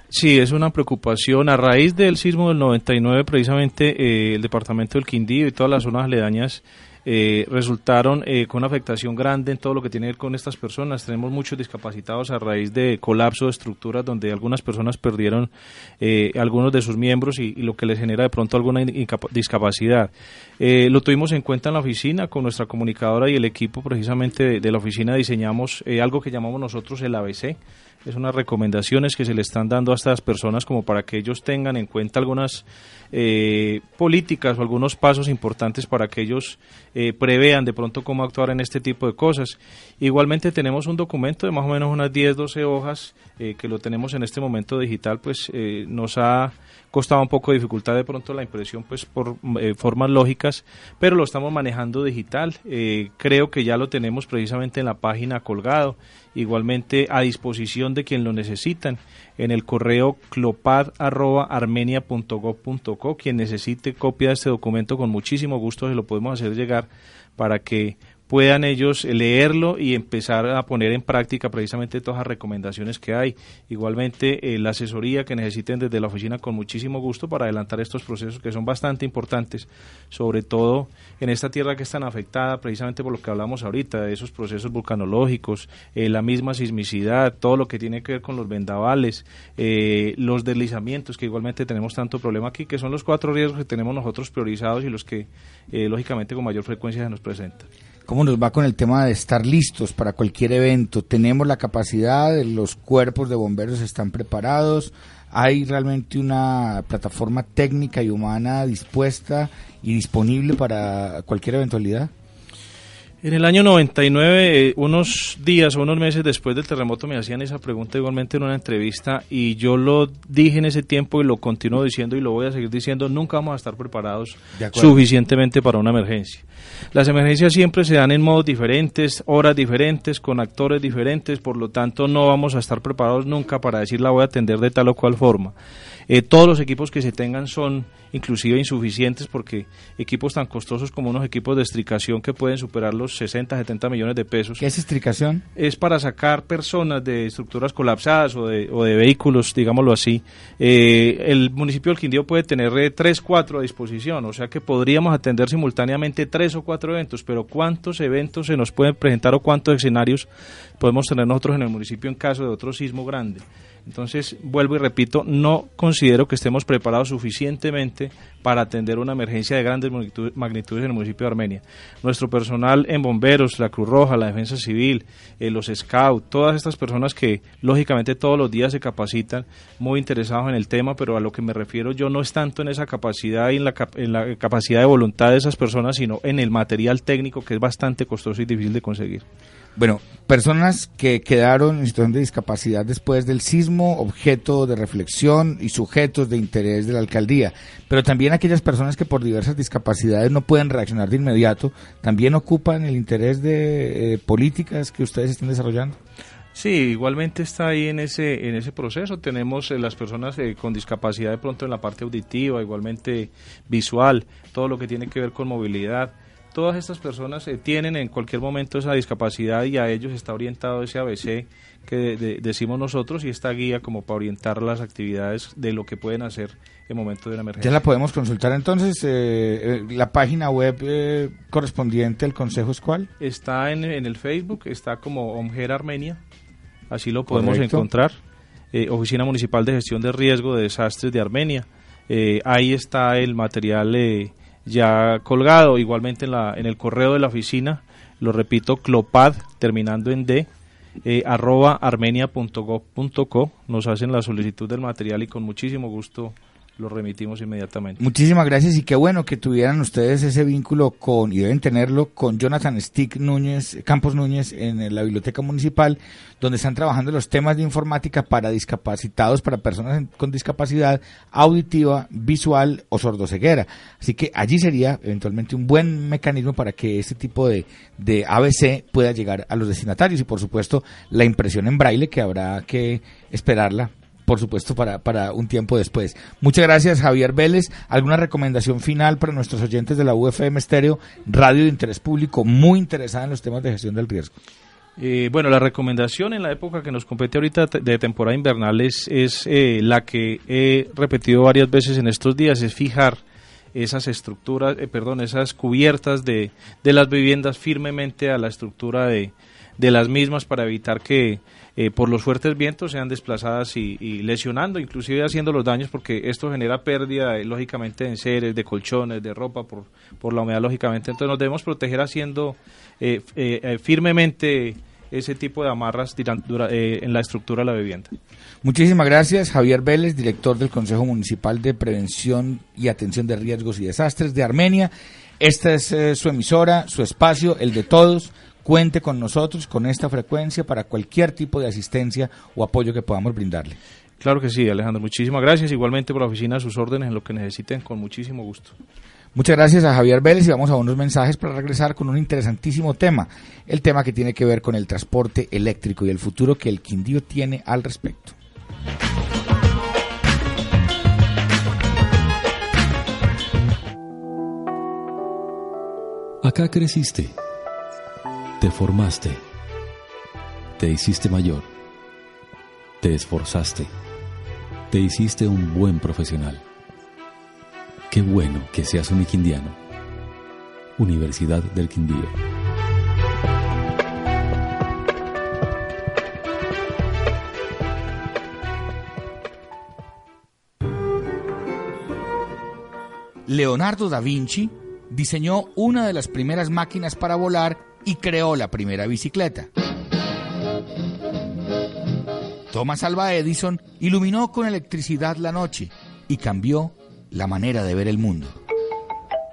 [0.09, 1.51] Sí, es una preocupación.
[1.51, 5.83] A raíz del sismo del 99, precisamente eh, el departamento del Quindío y todas las
[5.83, 6.63] zonas aledañas
[7.11, 10.35] eh, resultaron eh, con una afectación grande en todo lo que tiene que ver con
[10.35, 11.07] estas personas.
[11.07, 15.49] Tenemos muchos discapacitados a raíz de colapso de estructuras donde algunas personas perdieron
[16.01, 18.85] eh, algunos de sus miembros y, lo que les genera de pronto alguna
[19.31, 20.11] discapacidad.
[20.59, 24.71] lo tuvimos en cuenta en la oficina con nuestra comunicadora y el equipo precisamente de
[24.71, 27.57] la oficina diseñamos algo que llamamos nosotros el ABC
[28.07, 31.43] es unas recomendaciones que se le están dando a estas personas como para que ellos
[31.43, 32.65] tengan en cuenta algunas
[33.11, 36.59] eh, políticas o algunos pasos importantes para que ellos
[36.95, 39.59] eh, prevean de pronto cómo actuar en este tipo de cosas.
[39.99, 43.79] Igualmente tenemos un documento de más o menos unas 10, 12 hojas eh, que lo
[43.79, 45.51] tenemos en este momento digital, pues
[45.87, 46.53] nos ha
[46.91, 49.37] costado un poco de dificultad de pronto la impresión pues por
[49.77, 50.65] formas lógicas,
[50.99, 52.55] pero lo estamos manejando digital.
[53.17, 55.97] creo que ya lo tenemos precisamente en la página colgado,
[56.35, 58.99] igualmente a disposición de quien lo necesitan
[59.39, 63.17] en el correo clopad.armenia.gov.co.
[63.17, 66.89] Quien necesite copia de este documento, con muchísimo gusto se lo podemos hacer llegar
[67.37, 67.97] para que
[68.29, 73.35] puedan ellos leerlo y empezar a poner en práctica precisamente todas las recomendaciones que hay.
[73.71, 78.03] Igualmente, eh, la asesoría que necesiten desde la oficina con muchísimo gusto para adelantar estos
[78.03, 79.67] procesos que son bastante importantes,
[80.11, 80.89] sobre todo
[81.21, 84.31] en esta tierra que es tan afectada precisamente por lo que hablamos ahorita, de esos
[84.31, 89.25] procesos vulcanológicos, eh, la misma sismicidad, todo lo que tiene que ver con los vendavales,
[89.57, 93.65] eh, los deslizamientos, que igualmente tenemos tanto problema aquí, que son los cuatro riesgos que
[93.65, 95.27] tenemos nosotros priorizados y los que
[95.71, 97.69] lógicamente con mayor frecuencia se nos presentan.
[98.09, 101.05] ¿Cómo nos va con el tema de estar listos para cualquier evento?
[101.05, 102.43] ¿Tenemos la capacidad?
[102.43, 104.95] ¿Los cuerpos de bomberos están preparados?
[105.31, 109.51] ¿Hay realmente una plataforma técnica y humana dispuesta
[109.83, 112.09] y disponible para cualquier eventualidad?
[113.21, 117.43] En el año 99, eh, unos días o unos meses después del terremoto, me hacían
[117.43, 121.39] esa pregunta igualmente en una entrevista y yo lo dije en ese tiempo y lo
[121.39, 124.37] continúo diciendo y lo voy a seguir diciendo, nunca vamos a estar preparados
[124.73, 126.43] suficientemente para una emergencia.
[126.93, 131.71] Las emergencias siempre se dan en modos diferentes, horas diferentes, con actores diferentes, por lo
[131.71, 134.87] tanto no vamos a estar preparados nunca para decir la voy a atender de tal
[134.87, 135.55] o cual forma.
[136.09, 139.67] Eh, todos los equipos que se tengan son inclusive insuficientes porque
[139.99, 144.17] equipos tan costosos como unos equipos de estricación que pueden superar los 60, 70 millones
[144.17, 144.59] de pesos.
[144.59, 145.43] ¿Qué es estricación?
[145.55, 150.23] Es para sacar personas de estructuras colapsadas o de, o de vehículos, digámoslo así.
[150.59, 155.13] Eh, el municipio del Quindío puede tener 3, 4 a disposición, o sea que podríamos
[155.13, 159.77] atender simultáneamente 3 o 4 eventos, pero ¿cuántos eventos se nos pueden presentar o cuántos
[159.77, 160.29] escenarios
[160.79, 163.41] podemos tener nosotros en el municipio en caso de otro sismo grande?
[163.89, 168.11] Entonces, vuelvo y repito, no considero que estemos preparados suficientemente
[168.43, 169.91] para atender una emergencia de grandes
[170.35, 171.63] magnitudes en el municipio de Armenia.
[172.03, 175.05] Nuestro personal en bomberos, la Cruz Roja, la Defensa Civil,
[175.41, 179.47] eh, los Scouts, todas estas personas que lógicamente todos los días se capacitan,
[179.79, 182.63] muy interesados en el tema, pero a lo que me refiero yo no es tanto
[182.63, 186.21] en esa capacidad y en la, en la capacidad de voluntad de esas personas, sino
[186.23, 189.23] en el material técnico que es bastante costoso y difícil de conseguir.
[189.79, 195.69] Bueno, personas que quedaron en situación de discapacidad después del sismo, objeto de reflexión y
[195.69, 197.53] sujetos de interés de la alcaldía,
[197.87, 202.85] pero también aquellas personas que por diversas discapacidades no pueden reaccionar de inmediato, también ocupan
[202.85, 205.97] el interés de eh, políticas que ustedes están desarrollando.
[206.53, 209.19] Sí, igualmente está ahí en ese en ese proceso.
[209.19, 213.31] Tenemos eh, las personas eh, con discapacidad de pronto en la parte auditiva, igualmente
[213.69, 216.15] visual, todo lo que tiene que ver con movilidad.
[216.59, 220.83] Todas estas personas eh, tienen en cualquier momento esa discapacidad y a ellos está orientado
[220.83, 221.47] ese ABC
[221.87, 226.23] que decimos nosotros y esta guía como para orientar las actividades de lo que pueden
[226.23, 226.51] hacer
[226.89, 227.71] en momentos de una emergencia.
[227.71, 229.05] Ya la podemos consultar entonces.
[229.05, 233.09] Eh, eh, la página web eh, correspondiente al Consejo es cuál?
[233.21, 236.19] Está en, el Facebook, está como OMGER Armenia,
[236.91, 238.11] así lo podemos encontrar.
[238.91, 241.69] Oficina Municipal de Gestión de Riesgo de Desastres de Armenia.
[242.45, 243.95] ahí está el material
[244.69, 247.83] ya colgado, igualmente en, la, en el correo de la oficina,
[248.21, 250.47] lo repito, clopad, terminando en D,
[251.05, 256.33] eh, arroba armenia.gov.co, nos hacen la solicitud del material y con muchísimo gusto
[256.79, 258.03] lo remitimos inmediatamente.
[258.03, 262.39] Muchísimas gracias y qué bueno que tuvieran ustedes ese vínculo con, y deben tenerlo, con
[262.39, 265.99] Jonathan Stick Núñez, Campos Núñez en la Biblioteca Municipal,
[266.41, 271.01] donde están trabajando los temas de informática para discapacitados, para personas con discapacidad
[271.33, 273.67] auditiva, visual o sordoceguera.
[274.01, 277.67] Así que allí sería eventualmente un buen mecanismo para que este tipo de,
[277.99, 282.21] de ABC pueda llegar a los destinatarios y por supuesto la impresión en braille que
[282.21, 283.91] habrá que esperarla
[284.29, 286.15] por supuesto, para, para un tiempo después.
[286.43, 287.71] Muchas gracias, Javier Vélez.
[287.89, 292.79] ¿Alguna recomendación final para nuestros oyentes de la UFM Estéreo, radio de interés público, muy
[292.79, 294.35] interesada en los temas de gestión del riesgo?
[295.01, 299.09] Eh, bueno, la recomendación en la época que nos compete ahorita de temporada invernal es,
[299.47, 303.17] eh, la que he repetido varias veces en estos días, es fijar
[303.73, 306.51] esas estructuras, eh, perdón, esas cubiertas de,
[306.85, 309.33] de las viviendas firmemente a la estructura de,
[309.79, 311.41] de las mismas para evitar que
[311.81, 316.51] eh, por los fuertes vientos sean desplazadas y, lesionando, inclusive haciendo los daños, porque esto
[316.51, 319.85] genera pérdida, eh, lógicamente, de enseres, de colchones, de ropa, por,
[320.19, 321.13] por la humedad, lógicamente.
[321.13, 322.57] Entonces nos debemos proteger haciendo
[322.99, 324.75] eh, firmemente
[325.13, 328.11] ese tipo de amarras en la estructura de la vivienda.
[328.65, 333.85] Muchísimas gracias, Javier Vélez, director del Consejo Municipal de Prevención y Atención de Riesgos y
[333.85, 334.91] Desastres de Armenia.
[335.39, 338.33] Esta es su emisora, su espacio, el de todos
[338.69, 343.35] cuente con nosotros, con esta frecuencia, para cualquier tipo de asistencia o apoyo que podamos
[343.35, 343.79] brindarle.
[344.19, 345.01] Claro que sí, Alejandro.
[345.01, 345.73] Muchísimas gracias.
[345.73, 348.73] Igualmente por la oficina, a sus órdenes en lo que necesiten, con muchísimo gusto.
[349.33, 352.93] Muchas gracias a Javier Vélez y vamos a unos mensajes para regresar con un interesantísimo
[352.93, 353.27] tema,
[353.67, 356.83] el tema que tiene que ver con el transporte eléctrico y el futuro que el
[356.83, 358.33] Quindío tiene al respecto.
[366.43, 367.31] Acá creciste
[368.61, 369.31] te formaste,
[370.79, 371.63] te hiciste mayor,
[373.01, 373.87] te esforzaste,
[374.91, 376.61] te hiciste un buen profesional.
[378.11, 379.71] Qué bueno que seas un quindiano.
[380.99, 382.29] Universidad del Quindío.
[393.47, 394.69] Leonardo da Vinci
[395.11, 399.69] diseñó una de las primeras máquinas para volar y creó la primera bicicleta.
[402.73, 405.91] Thomas Alva Edison iluminó con electricidad la noche
[406.27, 406.95] y cambió
[407.31, 408.47] la manera de ver el mundo.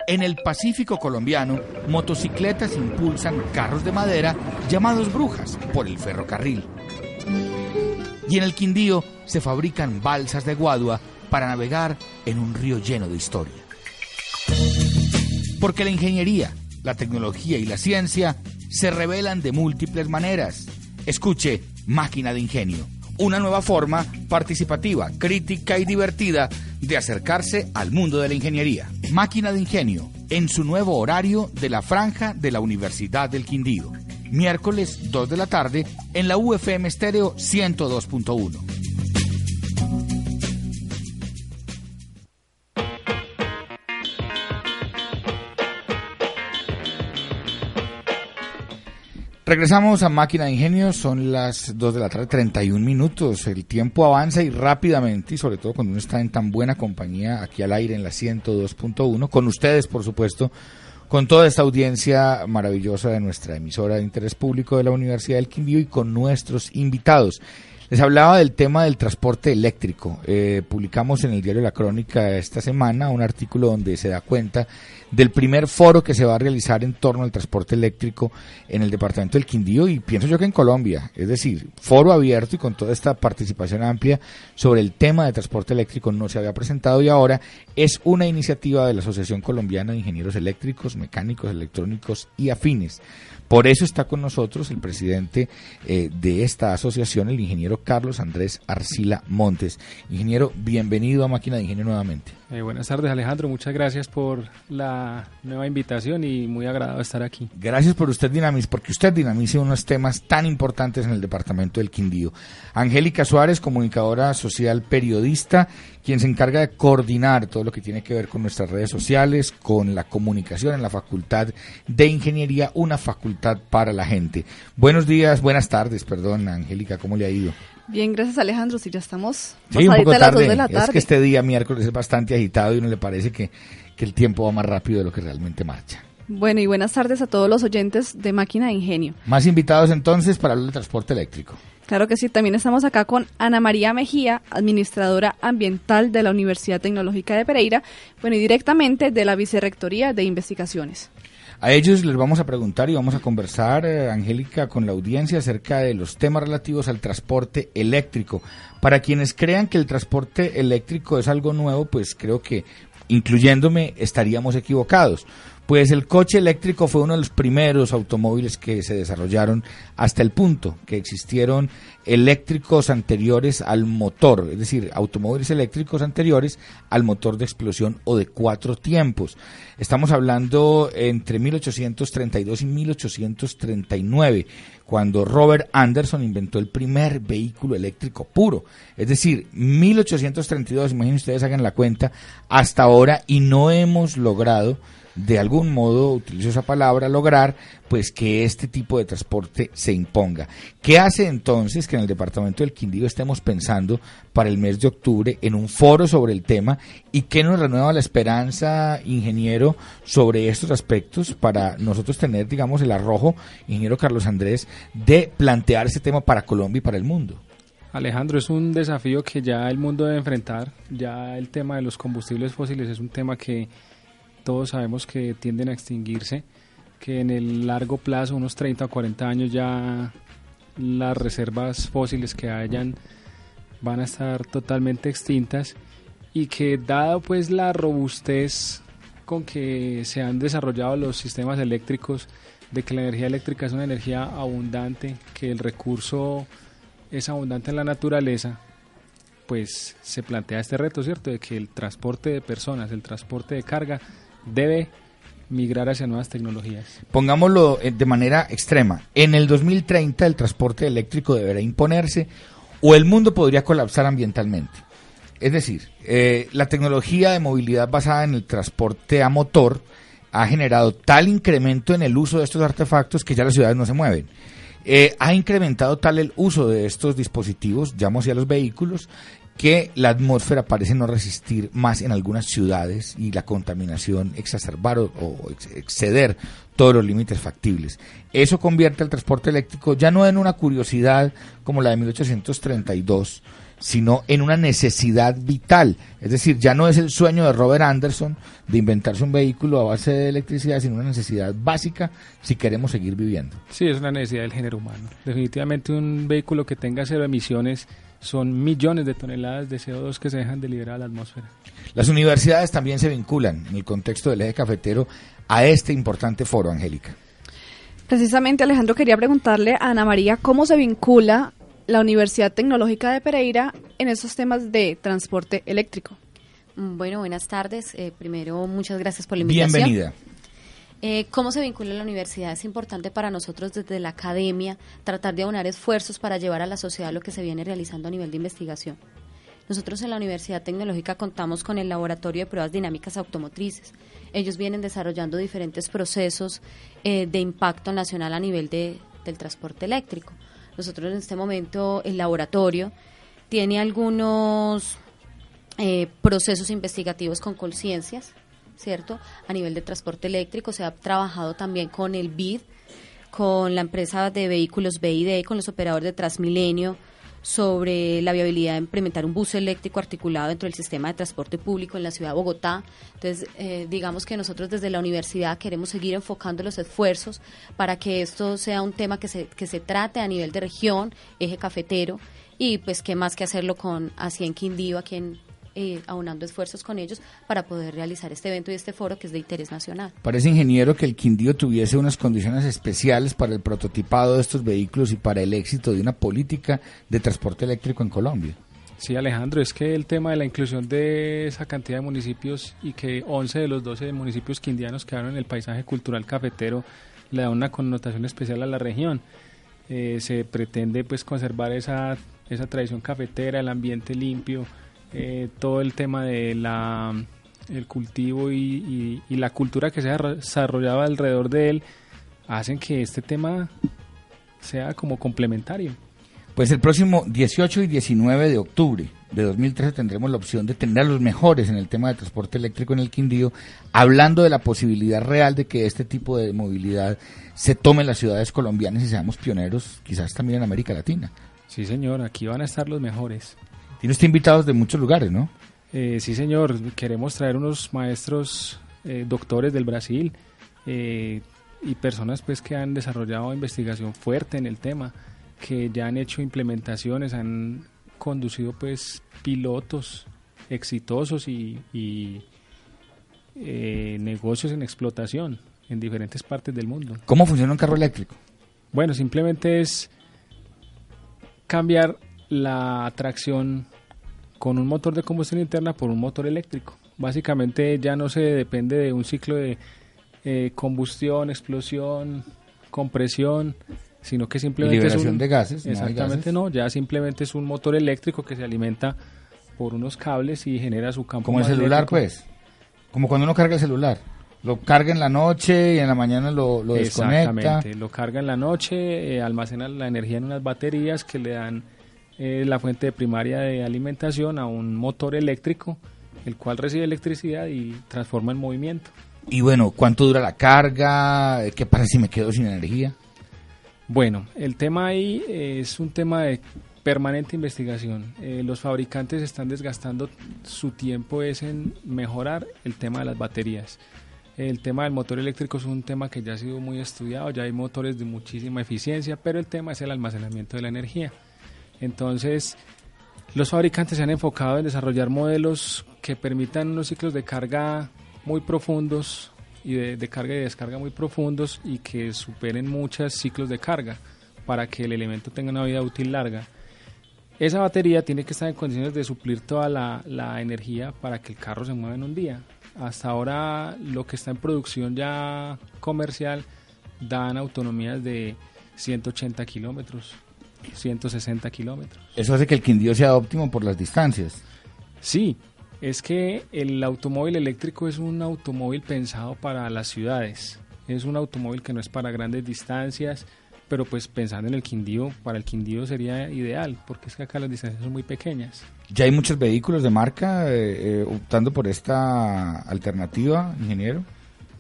[0.08, 4.38] En el Pacífico colombiano, motocicletas impulsan carros de madera
[4.70, 6.64] llamados brujas por el ferrocarril.
[8.30, 13.10] Y en el Quindío se fabrican balsas de guadua para navegar en un río lleno
[13.10, 13.66] de historia.
[15.60, 16.54] Porque la ingeniería
[16.86, 18.38] la tecnología y la ciencia
[18.70, 20.68] se revelan de múltiples maneras.
[21.06, 26.48] Escuche Máquina de Ingenio, una nueva forma participativa, crítica y divertida
[26.82, 28.90] de acercarse al mundo de la ingeniería.
[29.12, 33.92] Máquina de Ingenio, en su nuevo horario de la franja de la Universidad del Quindío.
[34.32, 38.75] Miércoles 2 de la tarde en la UFM Estéreo 102.1.
[49.48, 53.46] Regresamos a Máquina de Ingenio, son las 2 de la tarde, 31 minutos.
[53.46, 57.44] El tiempo avanza y rápidamente, y sobre todo cuando uno está en tan buena compañía
[57.44, 60.52] aquí al aire en la 102.1, con ustedes, por supuesto,
[61.08, 65.48] con toda esta audiencia maravillosa de nuestra emisora de interés público de la Universidad del
[65.48, 67.40] Quindío y con nuestros invitados.
[67.92, 70.20] Les hablaba del tema del transporte eléctrico.
[70.26, 74.68] Eh, publicamos en el diario La Crónica esta semana un artículo donde se da cuenta
[75.16, 78.32] del primer foro que se va a realizar en torno al transporte eléctrico
[78.68, 81.12] en el departamento del Quindío y pienso yo que en Colombia.
[81.16, 84.20] Es decir, foro abierto y con toda esta participación amplia
[84.56, 87.40] sobre el tema de transporte eléctrico no se había presentado y ahora
[87.76, 93.02] es una iniciativa de la Asociación Colombiana de Ingenieros Eléctricos, Mecánicos, Electrónicos y Afines.
[93.48, 95.48] Por eso está con nosotros el presidente
[95.86, 99.80] eh, de esta asociación, el ingeniero Carlos Andrés Arcila Montes.
[100.10, 102.32] Ingeniero, bienvenido a Máquina de Ingenio nuevamente.
[102.52, 107.50] Eh, buenas tardes Alejandro, muchas gracias por la nueva invitación y muy agradado estar aquí.
[107.60, 111.90] Gracias por usted dinamice, porque usted dinamice unos temas tan importantes en el departamento del
[111.90, 112.32] Quindío.
[112.76, 115.68] Angélica Suárez, comunicadora social periodista,
[116.04, 119.52] quien se encarga de coordinar todo lo que tiene que ver con nuestras redes sociales,
[119.52, 121.48] con la comunicación en la Facultad
[121.88, 124.46] de Ingeniería, una facultad para la gente.
[124.76, 127.54] Buenos días, buenas tardes, perdón, Angélica, ¿cómo le ha ido?
[127.88, 130.48] Bien, gracias Alejandro, si ya estamos sí, un poco tarde.
[130.48, 130.86] de la tarde.
[130.86, 133.52] Es que este día miércoles es bastante agitado y uno le parece que,
[133.96, 136.04] que el tiempo va más rápido de lo que realmente marcha.
[136.28, 139.14] Bueno, y buenas tardes a todos los oyentes de Máquina de Ingenio.
[139.28, 141.56] Más invitados entonces para hablar del transporte eléctrico.
[141.86, 146.82] Claro que sí, también estamos acá con Ana María Mejía, administradora ambiental de la Universidad
[146.82, 147.84] Tecnológica de Pereira,
[148.22, 151.12] bueno, y directamente de la Vicerrectoría de Investigaciones.
[151.62, 155.40] A ellos les vamos a preguntar y vamos a conversar, eh, Angélica, con la audiencia
[155.40, 158.42] acerca de los temas relativos al transporte eléctrico.
[158.82, 162.66] Para quienes crean que el transporte eléctrico es algo nuevo, pues creo que,
[163.08, 165.26] incluyéndome, estaríamos equivocados
[165.66, 169.64] pues el coche eléctrico fue uno de los primeros automóviles que se desarrollaron
[169.96, 171.70] hasta el punto que existieron
[172.06, 178.28] eléctricos anteriores al motor, es decir, automóviles eléctricos anteriores al motor de explosión o de
[178.28, 179.38] cuatro tiempos.
[179.80, 184.48] Estamos hablando entre 1832 y 1839,
[184.86, 188.66] cuando Robert Anderson inventó el primer vehículo eléctrico puro.
[188.96, 192.12] Es decir, 1832, imaginen ustedes, hagan la cuenta,
[192.50, 194.78] hasta ahora y no hemos logrado
[195.16, 197.56] de algún modo, utilizo esa palabra, lograr
[197.88, 200.48] pues que este tipo de transporte se imponga.
[200.82, 204.00] ¿Qué hace entonces que en el departamento del Quindío estemos pensando
[204.34, 206.78] para el mes de octubre en un foro sobre el tema
[207.12, 212.92] y qué nos renueva la esperanza, ingeniero, sobre estos aspectos para nosotros tener, digamos, el
[212.92, 213.36] arrojo,
[213.68, 217.40] ingeniero Carlos Andrés, de plantear ese tema para Colombia y para el mundo?
[217.94, 220.74] Alejandro, es un desafío que ya el mundo debe enfrentar.
[220.90, 223.70] Ya el tema de los combustibles fósiles es un tema que
[224.46, 226.44] todos sabemos que tienden a extinguirse,
[227.00, 230.14] que en el largo plazo, unos 30 o 40 años ya
[230.78, 232.96] las reservas fósiles que hayan
[233.82, 235.76] van a estar totalmente extintas
[236.34, 238.82] y que dado pues la robustez
[239.26, 242.28] con que se han desarrollado los sistemas eléctricos,
[242.72, 246.46] de que la energía eléctrica es una energía abundante, que el recurso
[247.10, 248.60] es abundante en la naturaleza,
[249.48, 251.32] pues se plantea este reto, ¿cierto?
[251.32, 254.00] De que el transporte de personas, el transporte de carga
[254.46, 254.90] debe
[255.50, 257.02] migrar hacia nuevas tecnologías.
[257.12, 259.04] Pongámoslo eh, de manera extrema.
[259.14, 262.28] En el 2030 el transporte eléctrico deberá imponerse
[262.82, 264.74] o el mundo podría colapsar ambientalmente.
[265.40, 269.82] Es decir, eh, la tecnología de movilidad basada en el transporte a motor
[270.32, 273.86] ha generado tal incremento en el uso de estos artefactos que ya las ciudades no
[273.86, 274.28] se mueven.
[274.84, 279.10] Eh, ha incrementado tal el uso de estos dispositivos, llamamos a los vehículos,
[279.58, 285.10] que la atmósfera parece no resistir más en algunas ciudades y la contaminación exacerbar o,
[285.76, 286.38] exceder
[286.76, 288.00] todos los límites factibles.
[288.34, 291.32] Eso convierte el transporte eléctrico ya no en una curiosidad
[291.64, 293.44] como la de 1832,
[293.80, 295.96] sino en una necesidad vital.
[296.20, 298.36] Es decir, ya no es el sueño de Robert Anderson
[298.68, 303.16] de inventarse un vehículo a base de electricidad, sino una necesidad básica si queremos seguir
[303.16, 303.56] viviendo.
[303.70, 305.10] Sí, es una necesidad del género humano.
[305.24, 307.88] Definitivamente un vehículo que tenga cero emisiones
[308.20, 311.50] son millones de toneladas de CO2 que se dejan de liberar a la atmósfera.
[311.94, 315.08] Las universidades también se vinculan en el contexto del eje cafetero
[315.48, 317.16] a este importante foro, Angélica.
[318.08, 321.54] Precisamente, Alejandro, quería preguntarle a Ana María cómo se vincula
[321.88, 326.18] la Universidad Tecnológica de Pereira en esos temas de transporte eléctrico.
[326.76, 327.96] Bueno, buenas tardes.
[327.96, 329.74] Eh, primero, muchas gracias por la invitación.
[329.74, 330.14] Bienvenida.
[331.08, 332.52] Eh, ¿Cómo se vincula la universidad?
[332.52, 336.78] Es importante para nosotros desde la academia tratar de aunar esfuerzos para llevar a la
[336.78, 338.98] sociedad lo que se viene realizando a nivel de investigación.
[339.70, 343.94] Nosotros en la Universidad Tecnológica contamos con el Laboratorio de Pruebas Dinámicas Automotrices.
[344.34, 346.64] Ellos vienen desarrollando diferentes procesos
[347.04, 350.34] eh, de impacto nacional a nivel de, del transporte eléctrico.
[350.76, 352.92] Nosotros en este momento el laboratorio
[353.48, 354.98] tiene algunos
[355.78, 358.34] eh, procesos investigativos con conciencias
[358.78, 359.20] ¿cierto?
[359.48, 362.62] A nivel de transporte eléctrico se ha trabajado también con el BID,
[363.32, 366.96] con la empresa de vehículos BID, con los operadores de Transmilenio,
[367.46, 371.96] sobre la viabilidad de implementar un bus eléctrico articulado dentro del sistema de transporte público
[371.96, 372.84] en la ciudad de Bogotá.
[373.14, 377.42] Entonces, eh, digamos que nosotros desde la universidad queremos seguir enfocando los esfuerzos
[377.78, 381.14] para que esto sea un tema que se, que se trate a nivel de región,
[381.40, 382.20] eje cafetero,
[382.58, 385.40] y pues qué más que hacerlo con así en Quindío, aquí en
[385.76, 389.34] eh, aunando esfuerzos con ellos para poder realizar este evento y este foro que es
[389.34, 390.12] de interés nacional.
[390.22, 395.12] Parece, ingeniero, que el Quindío tuviese unas condiciones especiales para el prototipado de estos vehículos
[395.12, 398.56] y para el éxito de una política de transporte eléctrico en Colombia.
[398.98, 402.94] Sí, Alejandro, es que el tema de la inclusión de esa cantidad de municipios y
[402.94, 406.84] que 11 de los 12 municipios quindianos quedaron en el paisaje cultural cafetero
[407.32, 409.22] le da una connotación especial a la región.
[409.90, 412.18] Eh, se pretende pues conservar esa,
[412.50, 414.66] esa tradición cafetera, el ambiente limpio,
[415.18, 417.14] eh, todo el tema de la
[417.70, 421.84] el cultivo y, la cultura que se ha desarrollado alrededor de él
[422.48, 423.70] hacen que este tema
[424.60, 425.96] sea como complementario.
[426.54, 431.00] Pues el próximo 18 y 19 de octubre de 2013 tendremos la opción de tener
[431.00, 433.52] a los mejores en el tema de transporte eléctrico en el Quindío,
[433.92, 437.18] hablando de la posibilidad real de que este tipo de movilidad
[437.56, 441.32] se tome en las ciudades colombianas y seamos pioneros, quizás también en América Latina.
[441.68, 443.58] Sí, señor, aquí van a estar los mejores.
[444.06, 445.50] Tiene usted invitados de muchos lugares, ¿no?
[445.92, 446.80] Eh, sí, señor.
[446.92, 450.32] Queremos traer unos maestros eh, doctores del Brasil
[450.86, 451.42] eh,
[451.82, 455.12] y personas pues que han desarrollado investigación fuerte en el tema,
[455.60, 457.86] que ya han hecho implementaciones, han
[458.20, 460.28] conducido pues pilotos
[460.70, 462.44] exitosos y, y
[463.56, 465.58] negocios en explotación
[465.90, 467.18] en diferentes partes del mundo.
[467.26, 468.36] ¿Cómo funciona un carro eléctrico?
[468.92, 470.12] Bueno, simplemente es
[471.66, 472.20] cambiar
[472.50, 473.86] la tracción
[474.60, 476.98] con un motor de combustión interna por un motor eléctrico.
[477.18, 479.78] Básicamente ya no se depende de un ciclo de
[480.44, 482.44] eh, combustión, explosión,
[482.92, 483.76] compresión,
[484.22, 485.86] sino que simplemente liberación es un, de gases.
[485.86, 489.16] Exactamente no, ya simplemente es un motor eléctrico que se alimenta
[489.78, 491.46] por unos cables y genera su campo.
[491.46, 492.46] Como el celular, pues.
[493.12, 494.18] Como cuando uno carga el celular.
[494.64, 497.52] Lo carga en la noche y en la mañana lo, lo desconecta.
[497.52, 501.52] Exactamente, lo carga en la noche, eh, almacena la energía en unas baterías que le
[501.52, 501.84] dan
[502.38, 505.98] eh, la fuente primaria de alimentación a un motor eléctrico,
[506.46, 509.12] el cual recibe electricidad y transforma en movimiento.
[509.50, 511.62] Y bueno, ¿cuánto dura la carga?
[511.76, 513.14] ¿Qué pasa si me quedo sin energía?
[514.08, 516.62] Bueno, el tema ahí es un tema de
[517.06, 518.34] permanente investigación.
[518.42, 520.28] Eh, los fabricantes están desgastando
[520.64, 524.00] su tiempo es en mejorar el tema de las baterías.
[524.58, 527.64] El tema del motor eléctrico es un tema que ya ha sido muy estudiado, ya
[527.64, 531.32] hay motores de muchísima eficiencia, pero el tema es el almacenamiento de la energía.
[532.02, 532.78] Entonces,
[533.54, 538.10] los fabricantes se han enfocado en desarrollar modelos que permitan unos ciclos de carga
[538.44, 539.52] muy profundos
[539.84, 544.18] y de, carga y descarga muy profundos y que superen muchos ciclos de carga
[544.66, 546.68] para que el elemento tenga una vida útil larga.
[547.60, 551.54] Esa batería tiene que estar en condiciones de suplir toda la, la energía para que
[551.54, 552.62] el carro se mueva en un día.
[553.00, 556.66] Hasta ahora lo que está en producción ya comercial
[557.22, 558.56] dan autonomías de
[558.96, 560.36] 180 kilómetros
[560.94, 562.24] 160 kilómetros.
[562.36, 564.62] Eso hace que el Quindío sea óptimo por las distancias.
[565.20, 565.58] Sí,
[566.02, 570.80] es que el automóvil eléctrico es un automóvil pensado para las ciudades.
[571.08, 573.46] Es un automóvil que no es para grandes distancias,
[573.88, 577.60] pero pues pensando en el Quindío, para el Quindío sería ideal, porque es que acá
[577.60, 578.84] las distancias son muy pequeñas.
[579.10, 584.24] ¿Ya hay muchos vehículos de marca eh, eh, optando por esta alternativa, ingeniero?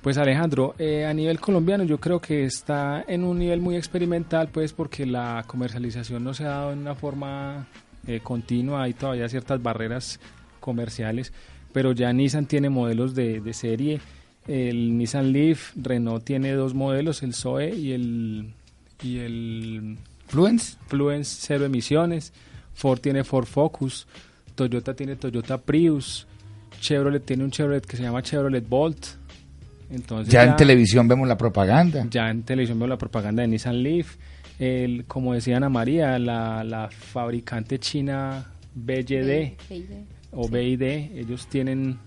[0.06, 4.49] Pues Alejandro, eh, a nivel colombiano yo creo que está en un nivel muy experimental,
[4.49, 7.66] pues porque la comercialización no se ha dado en una forma
[8.06, 10.20] eh, continua, hay todavía ciertas barreras
[10.60, 11.34] comerciales,
[11.74, 13.99] pero ya Nissan tiene modelos de, serie,
[14.47, 18.53] el Nissan Leaf, Renault tiene dos modelos, el Zoe y el
[19.01, 19.97] y el
[20.28, 22.32] Fluence, Fluence cero emisiones,
[22.76, 24.06] Ford tiene Ford Focus,
[24.53, 26.28] Toyota tiene Toyota Prius,
[26.80, 29.24] Chevrolet tiene un Chevrolet que se llama Chevrolet Bolt,
[30.27, 32.05] ya, en televisión vemos la propaganda.
[32.09, 34.17] Ya en televisión vemos la propaganda de Nissan Leaf.
[34.59, 39.53] El, como decía Ana María, la, fabricante china BYD
[40.31, 41.97] o BID, ellos tienen,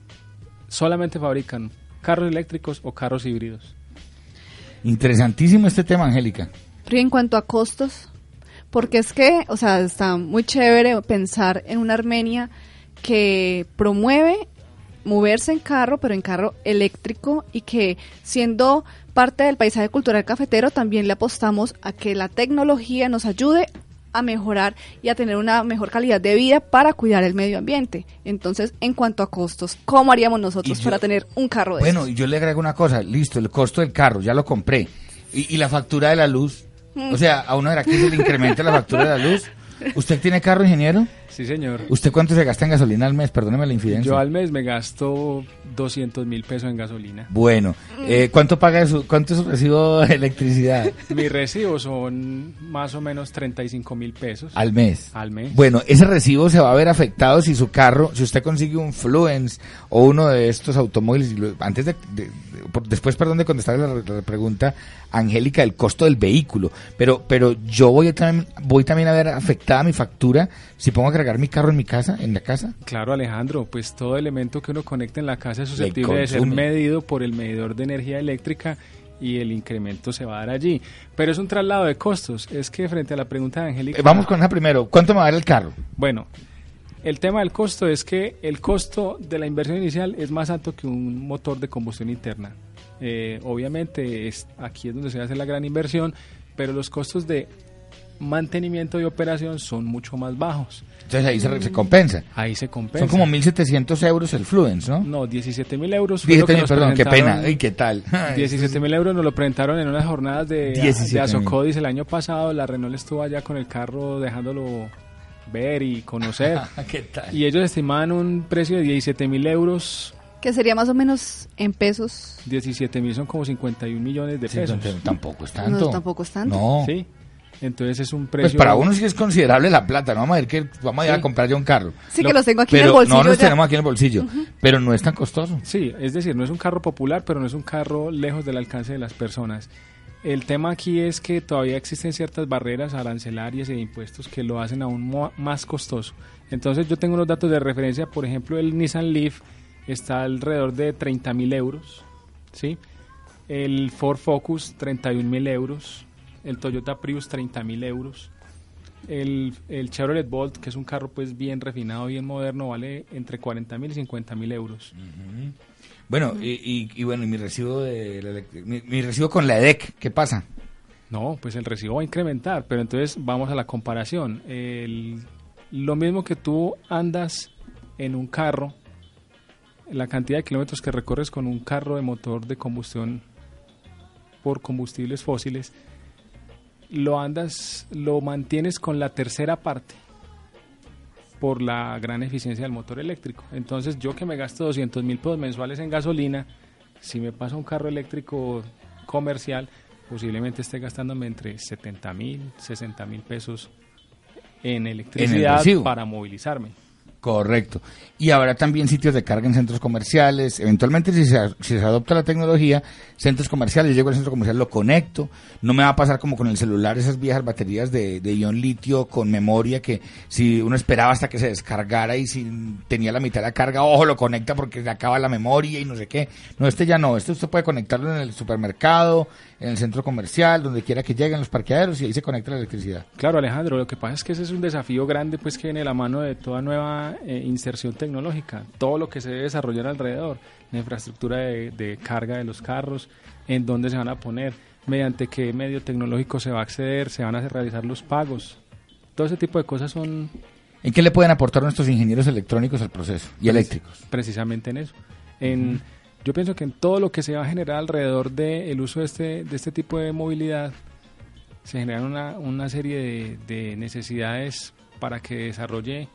[0.68, 1.70] solamente fabrican
[2.00, 3.74] carros eléctricos o carros híbridos.
[4.84, 6.50] Interesantísimo este tema, Angélica.
[6.90, 8.08] Y en cuanto a costos,
[8.70, 12.50] porque es que, o sea, está muy chévere pensar en una Armenia
[13.02, 14.48] que promueve
[15.05, 18.84] moverse en carro, pero en carro eléctrico y que siendo
[19.14, 23.66] parte del paisaje cultural cafetero también le apostamos a que la tecnología nos ayude
[24.12, 28.07] a mejorar y a tener una mejor calidad de vida para cuidar el medio ambiente.
[28.24, 32.26] Entonces, en cuanto a costos, ¿cómo haríamos nosotros para tener un carro de Bueno, yo
[32.26, 34.88] le agrego una cosa, listo, el costo del carro, ya lo compré.
[35.32, 36.64] Y, la factura de la luz,
[36.96, 39.44] o sea, a uno era que se le incrementa la factura de la luz.
[39.94, 41.07] ¿Usted tiene carro, ingeniero?
[41.39, 41.82] Sí, señor.
[41.89, 43.30] ¿Usted cuánto se gasta en gasolina al mes?
[43.30, 44.11] Perdóneme la infidencia.
[44.11, 45.45] Yo al mes me gasto
[45.76, 47.28] 200 mil pesos en gasolina.
[47.30, 47.76] Bueno,
[48.09, 50.91] eh, ¿cuánto paga su, cuánto es su recibo de electricidad?
[51.14, 54.51] Mis recibos son más o menos 35 mil pesos.
[54.57, 55.11] Al mes.
[55.14, 55.55] Al mes.
[55.55, 58.93] Bueno, ese recibo se va a ver afectado si su carro, si usted consigue un
[58.93, 59.61] Fluence
[59.91, 62.30] o uno de estos automóviles, antes de, de- de-
[62.72, 64.74] por- después, perdón, de contestar la, la pregunta,
[65.12, 69.28] Angélica, el costo del vehículo, pero, pero yo voy a también, voy también a ver
[69.28, 72.72] afectada mi factura si pongo a cargar mi carro en mi casa, en la casa.
[72.84, 76.26] Claro, Alejandro, pues todo elemento que uno conecte en la casa es Le susceptible de
[76.26, 78.78] ser medido por el medidor de energía eléctrica
[79.20, 80.80] y el incremento se va a dar allí.
[81.16, 82.48] Pero es un traslado de costos.
[82.52, 83.98] Es que frente a la pregunta de Angélica...
[83.98, 85.72] Eh, Vamos con esa primero, ¿cuánto me va a dar el carro?
[85.96, 86.28] Bueno,
[87.02, 90.74] el tema del costo es que el costo de la inversión inicial es más alto
[90.74, 92.52] que un motor de combustión interna.
[93.00, 96.14] Eh, obviamente es, aquí es donde se hace la gran inversión,
[96.56, 97.48] pero los costos de
[98.18, 100.82] mantenimiento y operación son mucho más bajos.
[101.04, 102.22] Entonces ahí se, se compensa.
[102.34, 102.98] Ahí se compensa.
[103.00, 105.00] Son como 1.700 euros el Fluence, ¿no?
[105.02, 106.22] No, 17 mil euros.
[106.22, 107.40] fue lo 17 que nos perdón, qué pena.
[107.44, 108.02] Ay, ¿qué tal?
[108.36, 111.10] 17 mil euros nos lo presentaron en unas jornadas de, 17.000.
[111.12, 112.52] de Azocodis el año pasado.
[112.52, 114.88] La Renault estuvo allá con el carro dejándolo
[115.50, 116.58] ver y conocer.
[116.90, 117.34] ¿Qué tal?
[117.34, 120.12] y ellos estimaban un precio de 17 mil euros.
[120.42, 122.36] Que sería más o menos en pesos.
[122.46, 124.74] 17 mil son como 51 millones de Sí, pesos.
[124.74, 125.80] entonces tampoco es tanto.
[125.80, 126.54] No, tampoco es tanto.
[126.54, 126.82] No.
[126.86, 127.04] Sí.
[127.61, 128.59] Entonces es un Pues precio.
[128.59, 131.12] para uno sí es considerable la plata, no vamos a ver que vamos a ir
[131.14, 131.92] a comprar ya un carro.
[132.09, 133.16] Sí, Lo- que los tengo aquí en pero el bolsillo.
[133.18, 133.44] no los ya.
[133.46, 134.24] tenemos aquí en el bolsillo,
[134.61, 135.59] pero no es tan costoso.
[135.64, 138.56] Sí, es decir, no es un carro popular, pero no es un carro lejos del
[138.59, 139.68] alcance de las personas.
[140.24, 144.82] El tema aquí es que todavía existen ciertas barreras arancelarias e impuestos que lo hacen
[144.82, 146.12] aún más costoso.
[146.50, 149.40] Entonces yo tengo unos datos de referencia, por ejemplo, el Nissan Leaf
[149.86, 152.04] está alrededor de 30 mil euros,
[152.52, 152.78] ¿sí?
[153.48, 156.04] El Ford Focus 31 mil euros,
[156.45, 158.30] el Toyota Prius 30 mil euros,
[159.09, 163.39] el, el Chevrolet Bolt, que es un carro pues bien refinado, bien moderno, vale entre
[163.39, 164.93] 40 mil y 50 mil euros.
[166.09, 169.59] Bueno, y, y- y bueno, y mi recibo de la mi, mi recibo con la
[169.59, 170.45] EDEC, ¿qué pasa?
[171.11, 174.43] No, pues el recibo va a incrementar, pero entonces vamos a la comparación.
[174.49, 175.20] El-
[175.70, 177.51] lo mismo que tú andas
[177.99, 178.74] en un carro,
[179.91, 183.22] la cantidad de kilómetros que recorres con un carro de motor de combustión
[184.43, 185.72] por combustibles fósiles,
[186.91, 189.95] lo andas, lo mantienes con la tercera parte
[191.41, 193.45] por la gran eficiencia del motor eléctrico.
[193.53, 196.47] Entonces yo que me gasto 200 mil pesos mensuales en gasolina,
[197.01, 198.62] si me pasa un carro eléctrico
[199.07, 199.68] comercial,
[200.09, 203.70] posiblemente esté gastándome entre 70 mil, 60 mil pesos
[204.62, 206.70] en electricidad para movilizarme.
[207.20, 207.80] Correcto.
[208.16, 210.60] Y habrá también sitios de carga en centros comerciales.
[210.60, 212.82] Eventualmente, si se, adopta la tecnología,
[213.16, 215.28] centros comerciales, llego al centro comercial, lo conecto.
[215.62, 218.60] No me va a pasar como con el celular, esas viejas baterías de, de ion
[218.60, 222.48] litio con memoria que si uno esperaba hasta que se descargara y si
[222.86, 225.84] tenía la mitad de la carga, ojo, lo conecta porque se acaba la memoria y
[225.84, 226.28] no sé qué.
[226.58, 227.16] No, este ya no.
[227.16, 229.28] Este usted puede conectarlo en el supermercado,
[229.60, 232.58] en el centro comercial, donde quiera que lleguen los parqueaderos y ahí se conecta la
[232.58, 233.06] electricidad.
[233.16, 235.84] Claro, Alejandro, lo que pasa es que ese es un desafío grande pues que viene
[235.84, 240.38] la mano de toda nueva eh, inserción tecnológica, todo lo que se debe desarrollar alrededor,
[240.72, 243.09] la infraestructura de, de carga de los carros,
[243.46, 244.54] en dónde se van a poner,
[244.86, 248.59] mediante qué medio tecnológico se va a acceder, se van a realizar los pagos.
[249.14, 250.30] Todo ese tipo de cosas son
[250.82, 253.28] ¿En qué le pueden aportar nuestros ingenieros electrónicos al proceso?
[253.40, 254.04] Y eléctricos.
[254.11, 254.94] precisamente en eso.
[255.40, 255.80] En,
[256.24, 259.06] Yo pienso que en todo lo que se va a generar alrededor del uso de
[259.06, 260.72] este, de este tipo de movilidad,
[261.64, 266.09] se generan una, una serie de, de necesidades para que desarrolle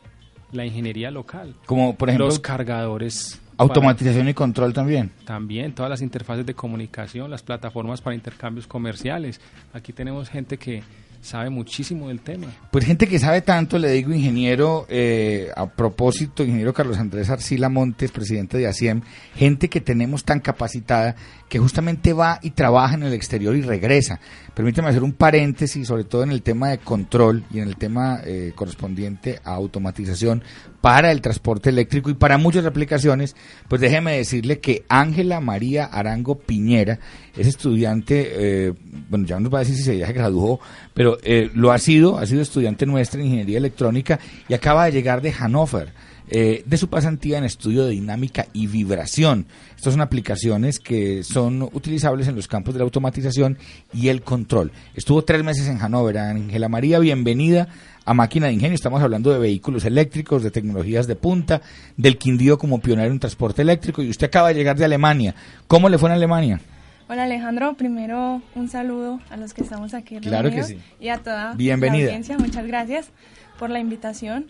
[0.54, 1.54] la ingeniería local.
[1.66, 3.40] Como por ejemplo los cargadores.
[3.56, 5.10] automatización y control también.
[5.24, 9.40] también todas las interfaces de comunicación, las plataformas para intercambios comerciales.
[9.72, 10.82] Aquí tenemos gente que
[11.24, 12.48] sabe muchísimo del tema.
[12.70, 17.70] Pues gente que sabe tanto, le digo ingeniero, eh, a propósito, ingeniero Carlos Andrés Arcila
[17.70, 19.00] Montes, presidente de ASIEM,
[19.34, 21.16] gente que tenemos tan capacitada
[21.54, 24.18] que justamente va y trabaja en el exterior y regresa.
[24.54, 28.22] Permítame hacer un paréntesis, sobre todo en el tema de control y en el tema
[28.24, 30.42] eh, correspondiente a automatización
[30.80, 33.36] para el transporte eléctrico y para muchas aplicaciones,
[33.68, 36.98] pues déjeme decirle que Ángela María Arango Piñera
[37.36, 38.72] es estudiante, eh,
[39.08, 40.58] bueno, ya nos va a decir si se graduó,
[40.92, 44.90] pero eh, lo ha sido, ha sido estudiante nuestra en ingeniería electrónica y acaba de
[44.90, 45.92] llegar de Hannover.
[46.28, 49.46] Eh, de su pasantía en estudio de dinámica y vibración.
[49.76, 53.58] Estas son aplicaciones que son utilizables en los campos de la automatización
[53.92, 54.72] y el control.
[54.94, 56.18] Estuvo tres meses en Hannover.
[56.18, 57.68] Ángela María, bienvenida
[58.04, 58.74] a Máquina de Ingenio.
[58.74, 61.60] Estamos hablando de vehículos eléctricos, de tecnologías de punta,
[61.96, 65.34] del Quindío como pionero en transporte eléctrico y usted acaba de llegar de Alemania.
[65.66, 66.60] ¿Cómo le fue en Alemania?
[67.06, 70.78] Hola Alejandro, primero un saludo a los que estamos aquí claro que sí.
[70.98, 72.04] y a toda Bienvenida.
[72.04, 72.38] la audiencia.
[72.38, 73.10] Muchas gracias
[73.58, 74.46] por la invitación.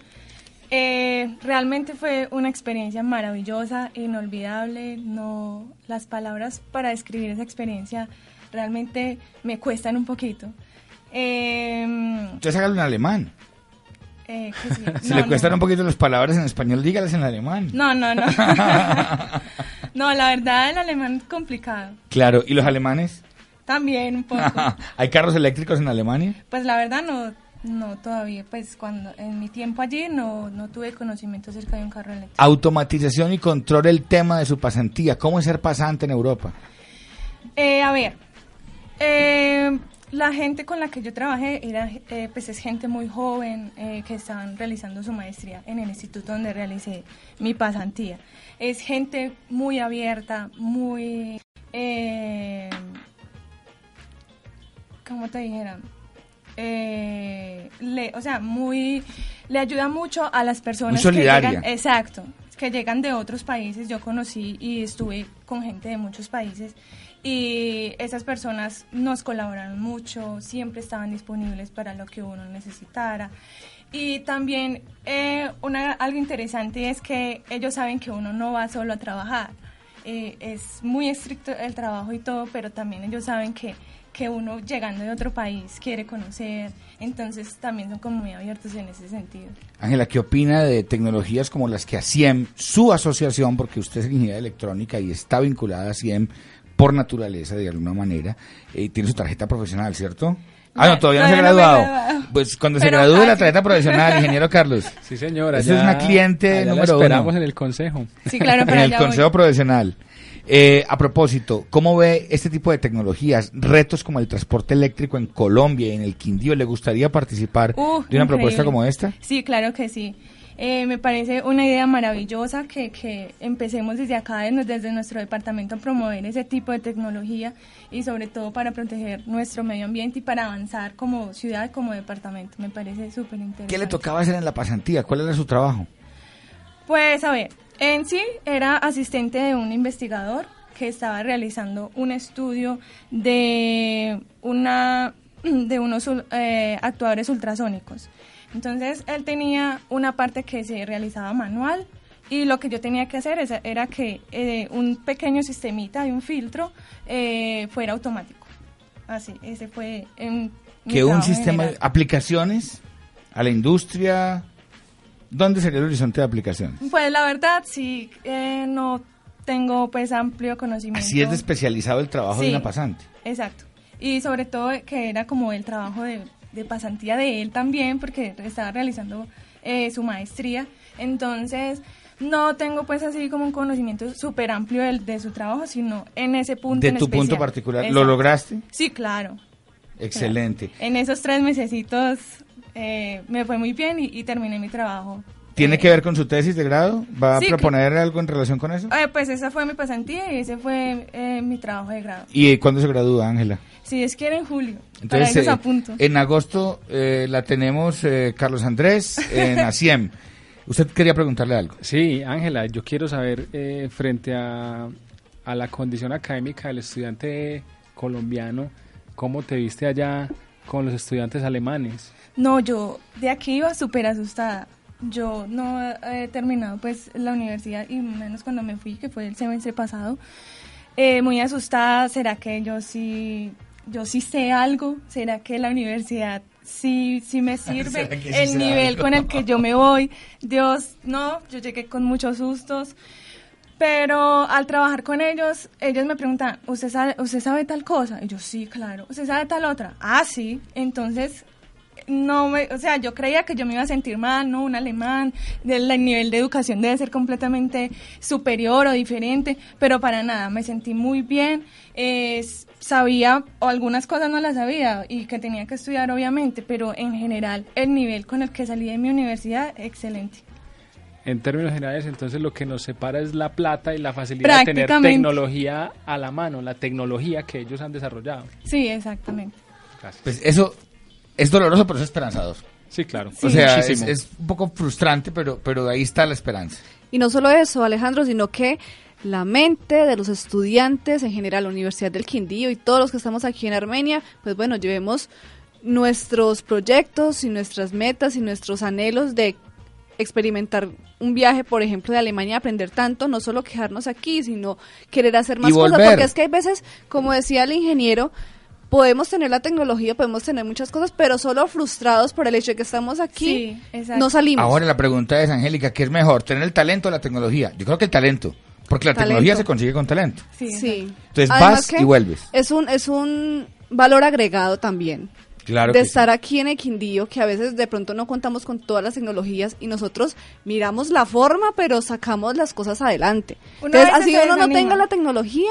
[0.70, 4.96] Eh, realmente fue una experiencia maravillosa, inolvidable.
[4.96, 8.08] No, las palabras para describir esa experiencia
[8.52, 10.48] realmente me cuestan un poquito.
[11.12, 13.32] Eh, Entonces hágalo en alemán.
[14.26, 14.82] eh, ¿qué sí?
[15.02, 15.56] Si No, le no, cuestan no.
[15.56, 17.70] un poquito las palabras en español, dígalas en alemán.
[17.72, 18.22] No, no, no.
[19.94, 21.92] no, la verdad el alemán es complicado.
[22.08, 23.22] Claro, ¿y los alemanes?
[23.64, 24.42] También un poco.
[24.96, 26.34] ¿Hay carros eléctricos en Alemania?
[26.50, 27.32] Pues la verdad no,
[27.64, 28.44] no todavía.
[28.48, 32.42] Pues cuando en mi tiempo allí no, no tuve conocimiento acerca de un carro eléctrico.
[32.42, 35.18] Automatización y control, el tema de su pasantía.
[35.18, 36.52] ¿Cómo es ser pasante en Europa?
[37.56, 38.14] Eh, a ver,
[39.00, 39.78] eh,
[40.14, 44.04] la gente con la que yo trabajé era, eh, pues es gente muy joven eh,
[44.06, 47.02] que estaban realizando su maestría en el instituto donde realicé
[47.40, 48.18] mi pasantía.
[48.60, 51.40] Es gente muy abierta, muy,
[51.72, 52.70] eh,
[55.06, 55.80] ¿cómo te dijera?
[56.56, 59.02] Eh, le, o sea, muy,
[59.48, 62.24] le ayuda mucho a las personas que llegan, exacto,
[62.56, 63.88] que llegan de otros países.
[63.88, 66.74] Yo conocí y estuve con gente de muchos países
[67.24, 73.30] y esas personas nos colaboraron mucho, siempre estaban disponibles para lo que uno necesitara.
[73.90, 78.92] Y también eh, una, algo interesante es que ellos saben que uno no va solo
[78.92, 79.50] a trabajar.
[80.04, 83.74] Eh, es muy estricto el trabajo y todo, pero también ellos saben que,
[84.14, 88.88] que uno llegando de otro país quiere conocer, entonces también son como muy abiertos en
[88.88, 89.48] ese sentido.
[89.80, 94.38] Ángela, ¿qué opina de tecnologías como las que ASIEM, su asociación, porque usted es ingeniera
[94.38, 96.28] electrónica y está vinculada a ASIEM
[96.76, 98.36] por naturaleza de alguna manera,
[98.72, 100.36] eh, tiene su tarjeta profesional, ¿cierto?
[100.76, 101.84] Ah, no, todavía no se ha no graduado.
[102.32, 104.84] Pues cuando se gradúe la tarjeta profesional, ingeniero Carlos.
[105.02, 105.58] Sí, señora.
[105.58, 107.02] Esa es una cliente número uno.
[107.02, 108.06] esperamos en el consejo.
[108.26, 109.32] Sí, claro, en el allá Consejo voy.
[109.32, 109.96] Profesional.
[110.46, 115.26] Eh, a propósito, ¿cómo ve este tipo de tecnologías, retos como el transporte eléctrico en
[115.26, 116.54] Colombia y en el Quindío?
[116.54, 119.12] ¿Le gustaría participar Uh, de una propuesta como esta?
[119.20, 120.14] Sí, claro que sí.
[120.56, 125.74] Eh, me parece una idea maravillosa que, que empecemos desde acá, desde desde nuestro departamento,
[125.74, 127.54] a promover ese tipo de tecnología
[127.90, 132.54] y sobre todo para proteger nuestro medio ambiente y para avanzar como ciudad, como departamento.
[132.58, 133.66] Me parece súper interesante.
[133.66, 135.02] ¿Qué le tocaba hacer en la pasantía?
[135.02, 135.86] ¿Cuál era su trabajo?
[136.86, 137.48] Pues a ver,
[137.78, 140.46] en sí era asistente de un investigador
[140.78, 142.78] que estaba realizando un estudio
[143.10, 148.08] de una de unos eh, actuadores ultrasónicos.
[148.54, 151.86] Entonces él tenía una parte que se realizaba manual
[152.30, 156.22] y lo que yo tenía que hacer era que eh, un pequeño sistemita de un
[156.22, 156.72] filtro
[157.06, 158.46] eh, fuera automático.
[159.06, 160.50] Así, ese fue en
[160.88, 161.78] Que un sistema, general.
[161.82, 162.80] aplicaciones
[163.34, 164.42] a la industria.
[165.36, 166.78] ¿Dónde sería el horizonte de aplicaciones?
[166.90, 169.02] Pues la verdad sí, eh, no
[169.44, 171.00] tengo pues amplio conocimiento.
[171.04, 172.52] Así es de especializado el trabajo de Sí.
[172.52, 173.04] una pasante.
[173.24, 173.64] Exacto.
[173.98, 176.22] Y sobre todo que era como el trabajo de,
[176.52, 179.26] de pasantía de él también, porque estaba realizando
[179.62, 180.66] eh, su maestría.
[180.98, 181.82] Entonces,
[182.20, 186.34] no tengo pues así como un conocimiento súper amplio del- de, su trabajo, sino en
[186.36, 186.80] ese punto.
[186.82, 187.38] De en tu punto especial.
[187.38, 187.82] particular.
[187.82, 188.04] ¿Lo Exacto.
[188.06, 188.60] lograste?
[188.70, 189.36] Sí, claro.
[189.98, 190.70] Excelente.
[190.80, 192.18] En esos tres mesecitos
[192.74, 195.22] eh, me fue muy bien y, y terminé mi trabajo.
[195.54, 197.06] ¿Tiene Eh, que ver con su tesis de grado?
[197.22, 198.88] ¿Va a Sí, proponer algo en relación con eso?
[198.88, 202.26] eh, pues esa fue mi pasantía y ese fue eh, mi trabajo de grado.
[202.32, 203.58] ¿Y cuándo se gradúa, Ángela?
[203.84, 204.76] Si Dios quiere, en julio.
[205.02, 205.92] Entonces, eh, a punto.
[205.98, 210.10] en agosto eh, la tenemos eh, Carlos Andrés en ASIEM.
[210.66, 211.76] Usted quería preguntarle algo.
[211.82, 214.88] Sí, Ángela, yo quiero saber eh, frente a,
[215.44, 217.62] a la condición académica del estudiante
[217.94, 218.70] colombiano,
[219.14, 220.28] ¿cómo te viste allá
[220.66, 222.12] con los estudiantes alemanes?
[222.36, 224.66] No, yo de aquí iba súper asustada.
[225.00, 229.36] Yo no he terminado pues la universidad y menos cuando me fui, que fue el
[229.36, 230.18] semestre pasado.
[230.96, 233.52] Eh, muy asustada, ¿será que yo sí,
[233.86, 234.96] yo sí sé algo?
[235.08, 237.90] ¿Será que la universidad sí, sí me sirve?
[237.90, 239.02] ¿Será que sí el nivel algo?
[239.02, 240.10] con el que yo me voy.
[240.40, 242.96] Dios, no, yo llegué con muchos sustos.
[243.76, 248.20] Pero al trabajar con ellos, ellos me preguntan, ¿usted sabe, ¿usted sabe tal cosa?
[248.22, 249.04] Y yo, sí, claro.
[249.10, 249.94] ¿Usted sabe tal otra?
[249.98, 250.60] Ah, sí.
[250.76, 251.44] Entonces,
[252.06, 254.62] no me, o sea, yo creía que yo me iba a sentir mal, ¿no?
[254.62, 255.32] Un alemán,
[255.62, 257.90] del el nivel de educación debe ser completamente
[258.20, 261.64] superior o diferente, pero para nada, me sentí muy bien.
[261.94, 262.44] eh,
[262.84, 267.14] sabía, o algunas cosas no las sabía y que tenía que estudiar, obviamente, pero en
[267.14, 270.40] general, el nivel con el que salí de mi universidad, excelente.
[271.24, 274.64] En términos generales, entonces lo que nos separa es la plata y la facilidad de
[274.66, 278.44] tener tecnología a la mano, la tecnología que ellos han desarrollado.
[278.64, 279.56] Sí, exactamente.
[280.02, 280.22] Gracias.
[280.22, 280.74] Pues eso
[281.36, 282.56] es doloroso, pero es esperanzador.
[282.88, 283.32] Sí, claro.
[283.42, 284.10] o sea, es, muchísimo.
[284.10, 286.78] es un poco frustrante, pero, pero ahí está la esperanza.
[287.10, 288.78] Y no solo eso, Alejandro, sino que
[289.24, 293.16] la mente de los estudiantes en general, la Universidad del Quindío y todos los que
[293.16, 295.28] estamos aquí en Armenia, pues bueno, llevemos
[295.82, 299.56] nuestros proyectos y nuestras metas y nuestros anhelos de
[300.18, 304.78] experimentar un viaje, por ejemplo, de Alemania, aprender tanto, no solo quejarnos aquí, sino
[305.10, 308.30] querer hacer más cosas, porque es que hay veces, como decía el ingeniero,
[308.94, 312.76] podemos tener la tecnología, podemos tener muchas cosas, pero solo frustrados por el hecho de
[312.76, 313.82] que estamos aquí,
[314.16, 314.62] no salimos.
[314.62, 317.72] Ahora la pregunta es, Angélica, ¿qué es mejor, tener el talento o la tecnología?
[317.76, 318.54] Yo creo que el talento.
[318.88, 320.44] Porque la tecnología se consigue con talento.
[320.56, 321.12] Sí.
[321.28, 322.44] Entonces vas y vuelves.
[322.52, 325.28] Es un, es un valor agregado también.
[325.64, 328.78] Claro de estar aquí en el Quindío, que a veces de pronto no contamos con
[328.78, 333.56] todas las tecnologías y nosotros miramos la forma, pero sacamos las cosas adelante.
[333.82, 335.70] Entonces, así uno no tenga la tecnología,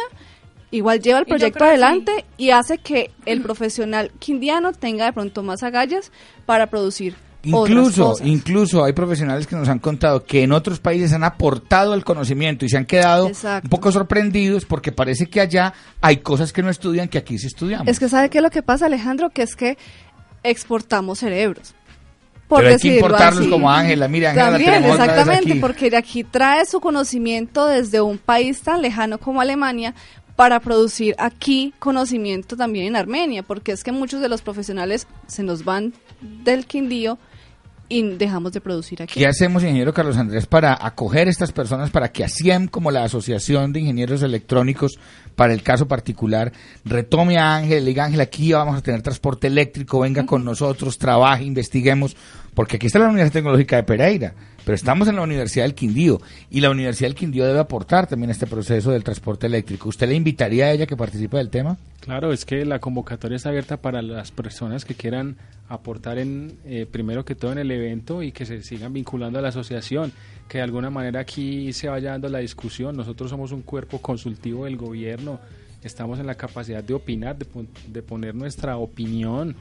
[0.74, 5.64] igual lleva el proyecto adelante y hace que el profesional quindiano tenga de pronto más
[5.64, 6.12] agallas
[6.46, 7.16] para producir
[7.46, 12.06] Incluso, incluso hay profesionales que nos han contado que en otros países han aportado el
[12.06, 16.64] conocimiento y se han quedado un poco sorprendidos porque parece que allá hay cosas que
[16.64, 17.90] no estudian que aquí sí estudiamos.
[17.90, 19.78] Es que sabe qué es lo que pasa, Alejandro, que es que
[20.42, 21.76] exportamos cerebros.
[22.48, 26.66] Por Pero hay que importarlos como Ángela, mira Ángela También, exactamente, porque de aquí trae
[26.66, 29.96] su conocimiento desde un país tan lejano como Alemania
[30.36, 35.44] para producir aquí conocimiento también en Armenia, porque es que muchos de los profesionales se
[35.44, 37.18] nos van del Quindío
[37.90, 39.20] y dejamos de producir aquí.
[39.20, 43.04] ¿Qué hacemos, ingeniero Carlos Andrés, para acoger a estas personas, para que ASIEM, como la
[43.04, 44.98] Asociación de Ingenieros Electrónicos,
[45.36, 46.52] para el caso particular,
[46.86, 50.98] retome a Ángel, le diga Ángel, aquí vamos a tener transporte eléctrico, venga con nosotros,
[50.98, 52.16] trabaje, investiguemos,
[52.56, 54.34] porque aquí está la Universidad Tecnológica de Pereira,
[54.66, 58.30] pero estamos en la Universidad del Quindío y la Universidad del Quindío debe aportar también
[58.30, 59.90] este proceso del transporte eléctrico.
[59.90, 61.78] ¿Usted le invitaría a ella que participe del tema?
[62.00, 65.38] Claro, es que la convocatoria está abierta para las personas que quieran
[65.70, 69.42] aportar en eh, primero que todo en el evento y que se sigan vinculando a
[69.42, 70.12] la asociación,
[70.48, 72.96] que de alguna manera aquí se vaya dando la discusión.
[72.96, 75.40] Nosotros somos un cuerpo consultivo del gobierno,
[75.84, 77.48] estamos en la capacidad de opinar, de,
[77.88, 79.56] de poner nuestra opinión,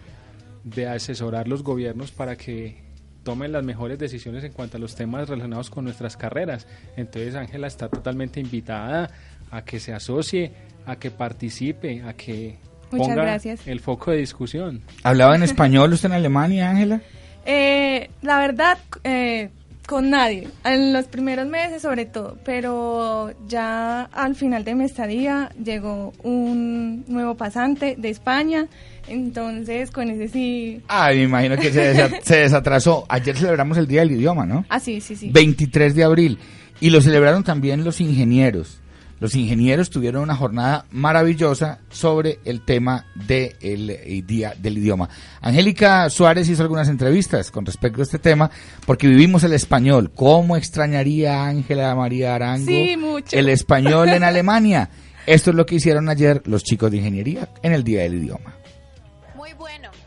[0.64, 2.91] de asesorar los gobiernos para que
[3.22, 6.66] tomen las mejores decisiones en cuanto a los temas relacionados con nuestras carreras.
[6.96, 9.10] Entonces Ángela está totalmente invitada
[9.50, 10.52] a que se asocie,
[10.86, 12.58] a que participe, a que
[12.90, 14.82] ponga el foco de discusión.
[15.02, 17.00] ¿Hablaba en español usted en Alemania, Ángela?
[17.44, 19.50] Eh, la verdad, eh,
[19.86, 25.50] con nadie, en los primeros meses sobre todo, pero ya al final de mi estadía
[25.62, 28.68] llegó un nuevo pasante de España,
[29.08, 30.82] entonces con ese sí...
[30.88, 33.04] Ah, me imagino que se, se desatrasó.
[33.08, 34.64] Ayer celebramos el Día del Idioma, ¿no?
[34.68, 35.30] Ah, sí, sí, sí.
[35.30, 36.38] 23 de abril.
[36.80, 38.82] Y lo celebraron también los ingenieros
[39.22, 45.08] los ingenieros tuvieron una jornada maravillosa sobre el tema de el, día del idioma.
[45.40, 48.50] Angélica Suárez hizo algunas entrevistas con respecto a este tema
[48.84, 50.10] porque vivimos el español.
[50.12, 54.90] ¿Cómo extrañaría Ángela María Arango el español en Alemania?
[55.24, 58.56] Esto es lo que hicieron ayer los chicos de ingeniería en el día del idioma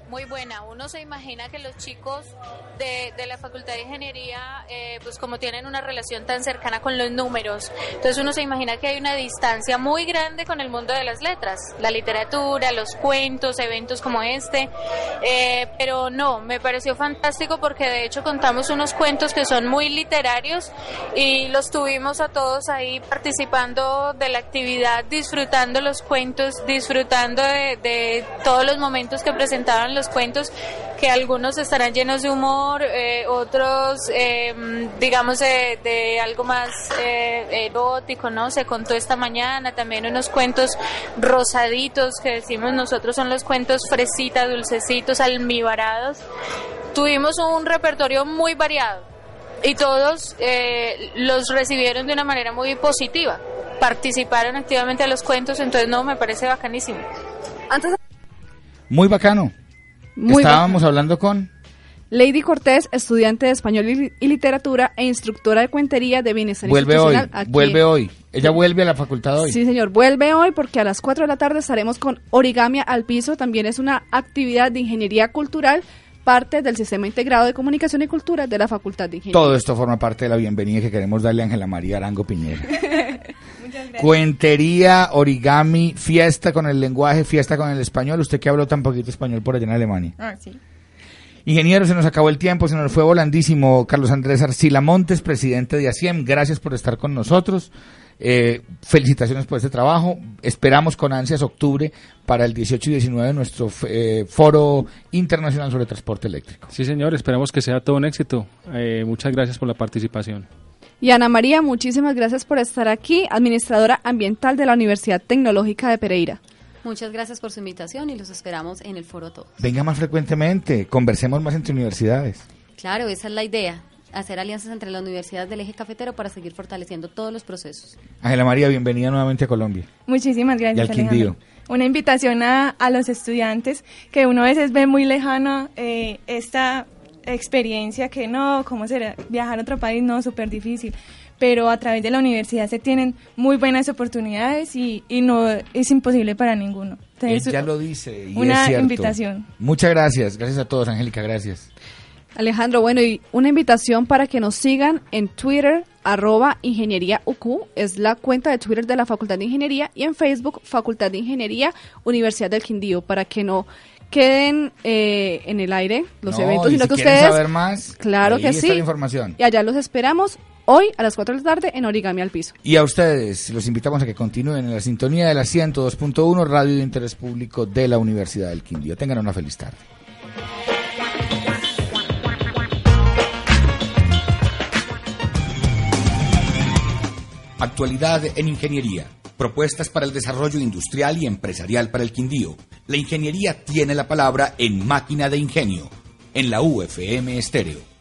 [0.09, 0.61] muy buena.
[0.85, 2.27] Uno se imagina que los chicos
[2.77, 6.95] de, de la Facultad de Ingeniería, eh, pues como tienen una relación tan cercana con
[6.95, 10.93] los números, entonces uno se imagina que hay una distancia muy grande con el mundo
[10.93, 14.69] de las letras, la literatura, los cuentos, eventos como este,
[15.23, 19.89] eh, pero no, me pareció fantástico porque de hecho contamos unos cuentos que son muy
[19.89, 20.71] literarios
[21.15, 27.79] y los tuvimos a todos ahí participando de la actividad, disfrutando los cuentos, disfrutando de,
[27.81, 30.51] de todos los momentos que presentaban los cuentos
[30.99, 36.69] que algunos estarán llenos de humor, eh, otros, em, digamos, de, algo más
[36.99, 38.49] eh, erótico, ¿no?
[38.49, 40.71] Se contó esta mañana también unos cuentos
[41.17, 46.19] rosaditos que decimos nosotros son los cuentos fresitas, dulcecitos, almibarados.
[46.93, 49.03] Tuvimos un repertorio muy variado
[49.63, 53.39] y todos eh, los recibieron de una manera muy positiva.
[53.79, 56.99] Participaron activamente a los cuentos, entonces no, me parece bacanísimo.
[57.69, 57.95] Antes
[58.89, 59.51] Muy bacano.
[60.15, 61.49] Estábamos hablando con...
[62.11, 67.17] Lady Cortés, estudiante de español y, literatura e instructora de cuentería de bienestar vuelve Hoy,
[67.47, 68.11] vuelve hoy.
[68.31, 69.51] Ella vuelve a la facultad hoy.
[69.51, 73.05] Sí, señor, vuelve hoy porque a las 4 de la tarde estaremos con Origami al
[73.05, 73.35] piso.
[73.35, 75.83] También es una actividad de ingeniería cultural
[76.23, 79.39] parte del sistema integrado de comunicación y cultura de la Facultad de Ingeniería.
[79.39, 82.61] Todo esto forma parte de la bienvenida que queremos darle a Ángela María Arango Piñera.
[83.99, 88.19] Cuentería, origami, fiesta con el lenguaje, fiesta con el español.
[88.19, 90.13] Usted que habló tan poquito español por allá en Alemania.
[90.17, 90.57] Ah, sí.
[91.45, 93.85] Ingeniero, se nos acabó el tiempo, se nos fue volandísimo.
[93.85, 97.71] Carlos Andrés Arcila Montes, presidente de ASIEM, gracias por estar con nosotros.
[98.17, 100.17] Eh, felicitaciones por este trabajo.
[100.41, 101.91] Esperamos con ansias octubre
[102.25, 106.67] para el 18 y 19 nuestro eh, foro internacional sobre transporte eléctrico.
[106.71, 108.47] Sí, señor, esperamos que sea todo un éxito.
[108.73, 110.47] Eh, muchas gracias por la participación.
[111.01, 115.97] Y Ana María, muchísimas gracias por estar aquí, administradora ambiental de la Universidad Tecnológica de
[115.97, 116.41] Pereira.
[116.85, 119.49] Muchas gracias por su invitación y los esperamos en el foro todos.
[119.59, 122.41] Venga más frecuentemente, conversemos más entre universidades.
[122.77, 123.81] Claro, esa es la idea,
[124.13, 127.97] hacer alianzas entre las universidades del eje cafetero para seguir fortaleciendo todos los procesos.
[128.21, 129.83] Ángela María, bienvenida nuevamente a Colombia.
[130.07, 130.87] Muchísimas gracias.
[130.87, 131.35] Y al Quindío.
[131.67, 136.85] Una invitación a, a los estudiantes que uno a veces ve muy lejano eh, esta
[137.25, 139.15] experiencia que no, ¿cómo será?
[139.29, 140.93] Viajar a otro país, no, súper difícil.
[141.37, 145.91] Pero a través de la universidad se tienen muy buenas oportunidades y, y no es
[145.91, 146.97] imposible para ninguno.
[147.15, 148.29] Entonces, Ella lo dice.
[148.29, 149.45] Y una es invitación.
[149.59, 150.37] Muchas gracias.
[150.37, 151.21] Gracias a todos, Angélica.
[151.21, 151.71] Gracias.
[152.35, 157.97] Alejandro, bueno, y una invitación para que nos sigan en Twitter, arroba Ingeniería UQ, es
[157.97, 161.73] la cuenta de Twitter de la Facultad de Ingeniería, y en Facebook, Facultad de Ingeniería,
[162.03, 163.65] Universidad del Quindío, para que no
[164.15, 167.21] queden eh, en el aire los No, eventos, sino si que ustedes...
[167.21, 168.67] saber más, claro ahí que está sí.
[168.69, 169.35] la información.
[169.37, 172.53] Y allá los esperamos hoy a las 4 de la tarde en Origami al Piso.
[172.63, 176.77] Y a ustedes los invitamos a que continúen en la sintonía de la 102.1 Radio
[176.77, 178.95] de Interés Público de la Universidad del Quindío.
[178.95, 179.75] Tengan una feliz tarde.
[187.65, 189.07] Actualidad en ingeniería.
[189.37, 192.55] Propuestas para el desarrollo industrial y empresarial para el Quindío.
[192.85, 195.89] La ingeniería tiene la palabra en Máquina de Ingenio,
[196.35, 197.94] en la UFM Estéreo.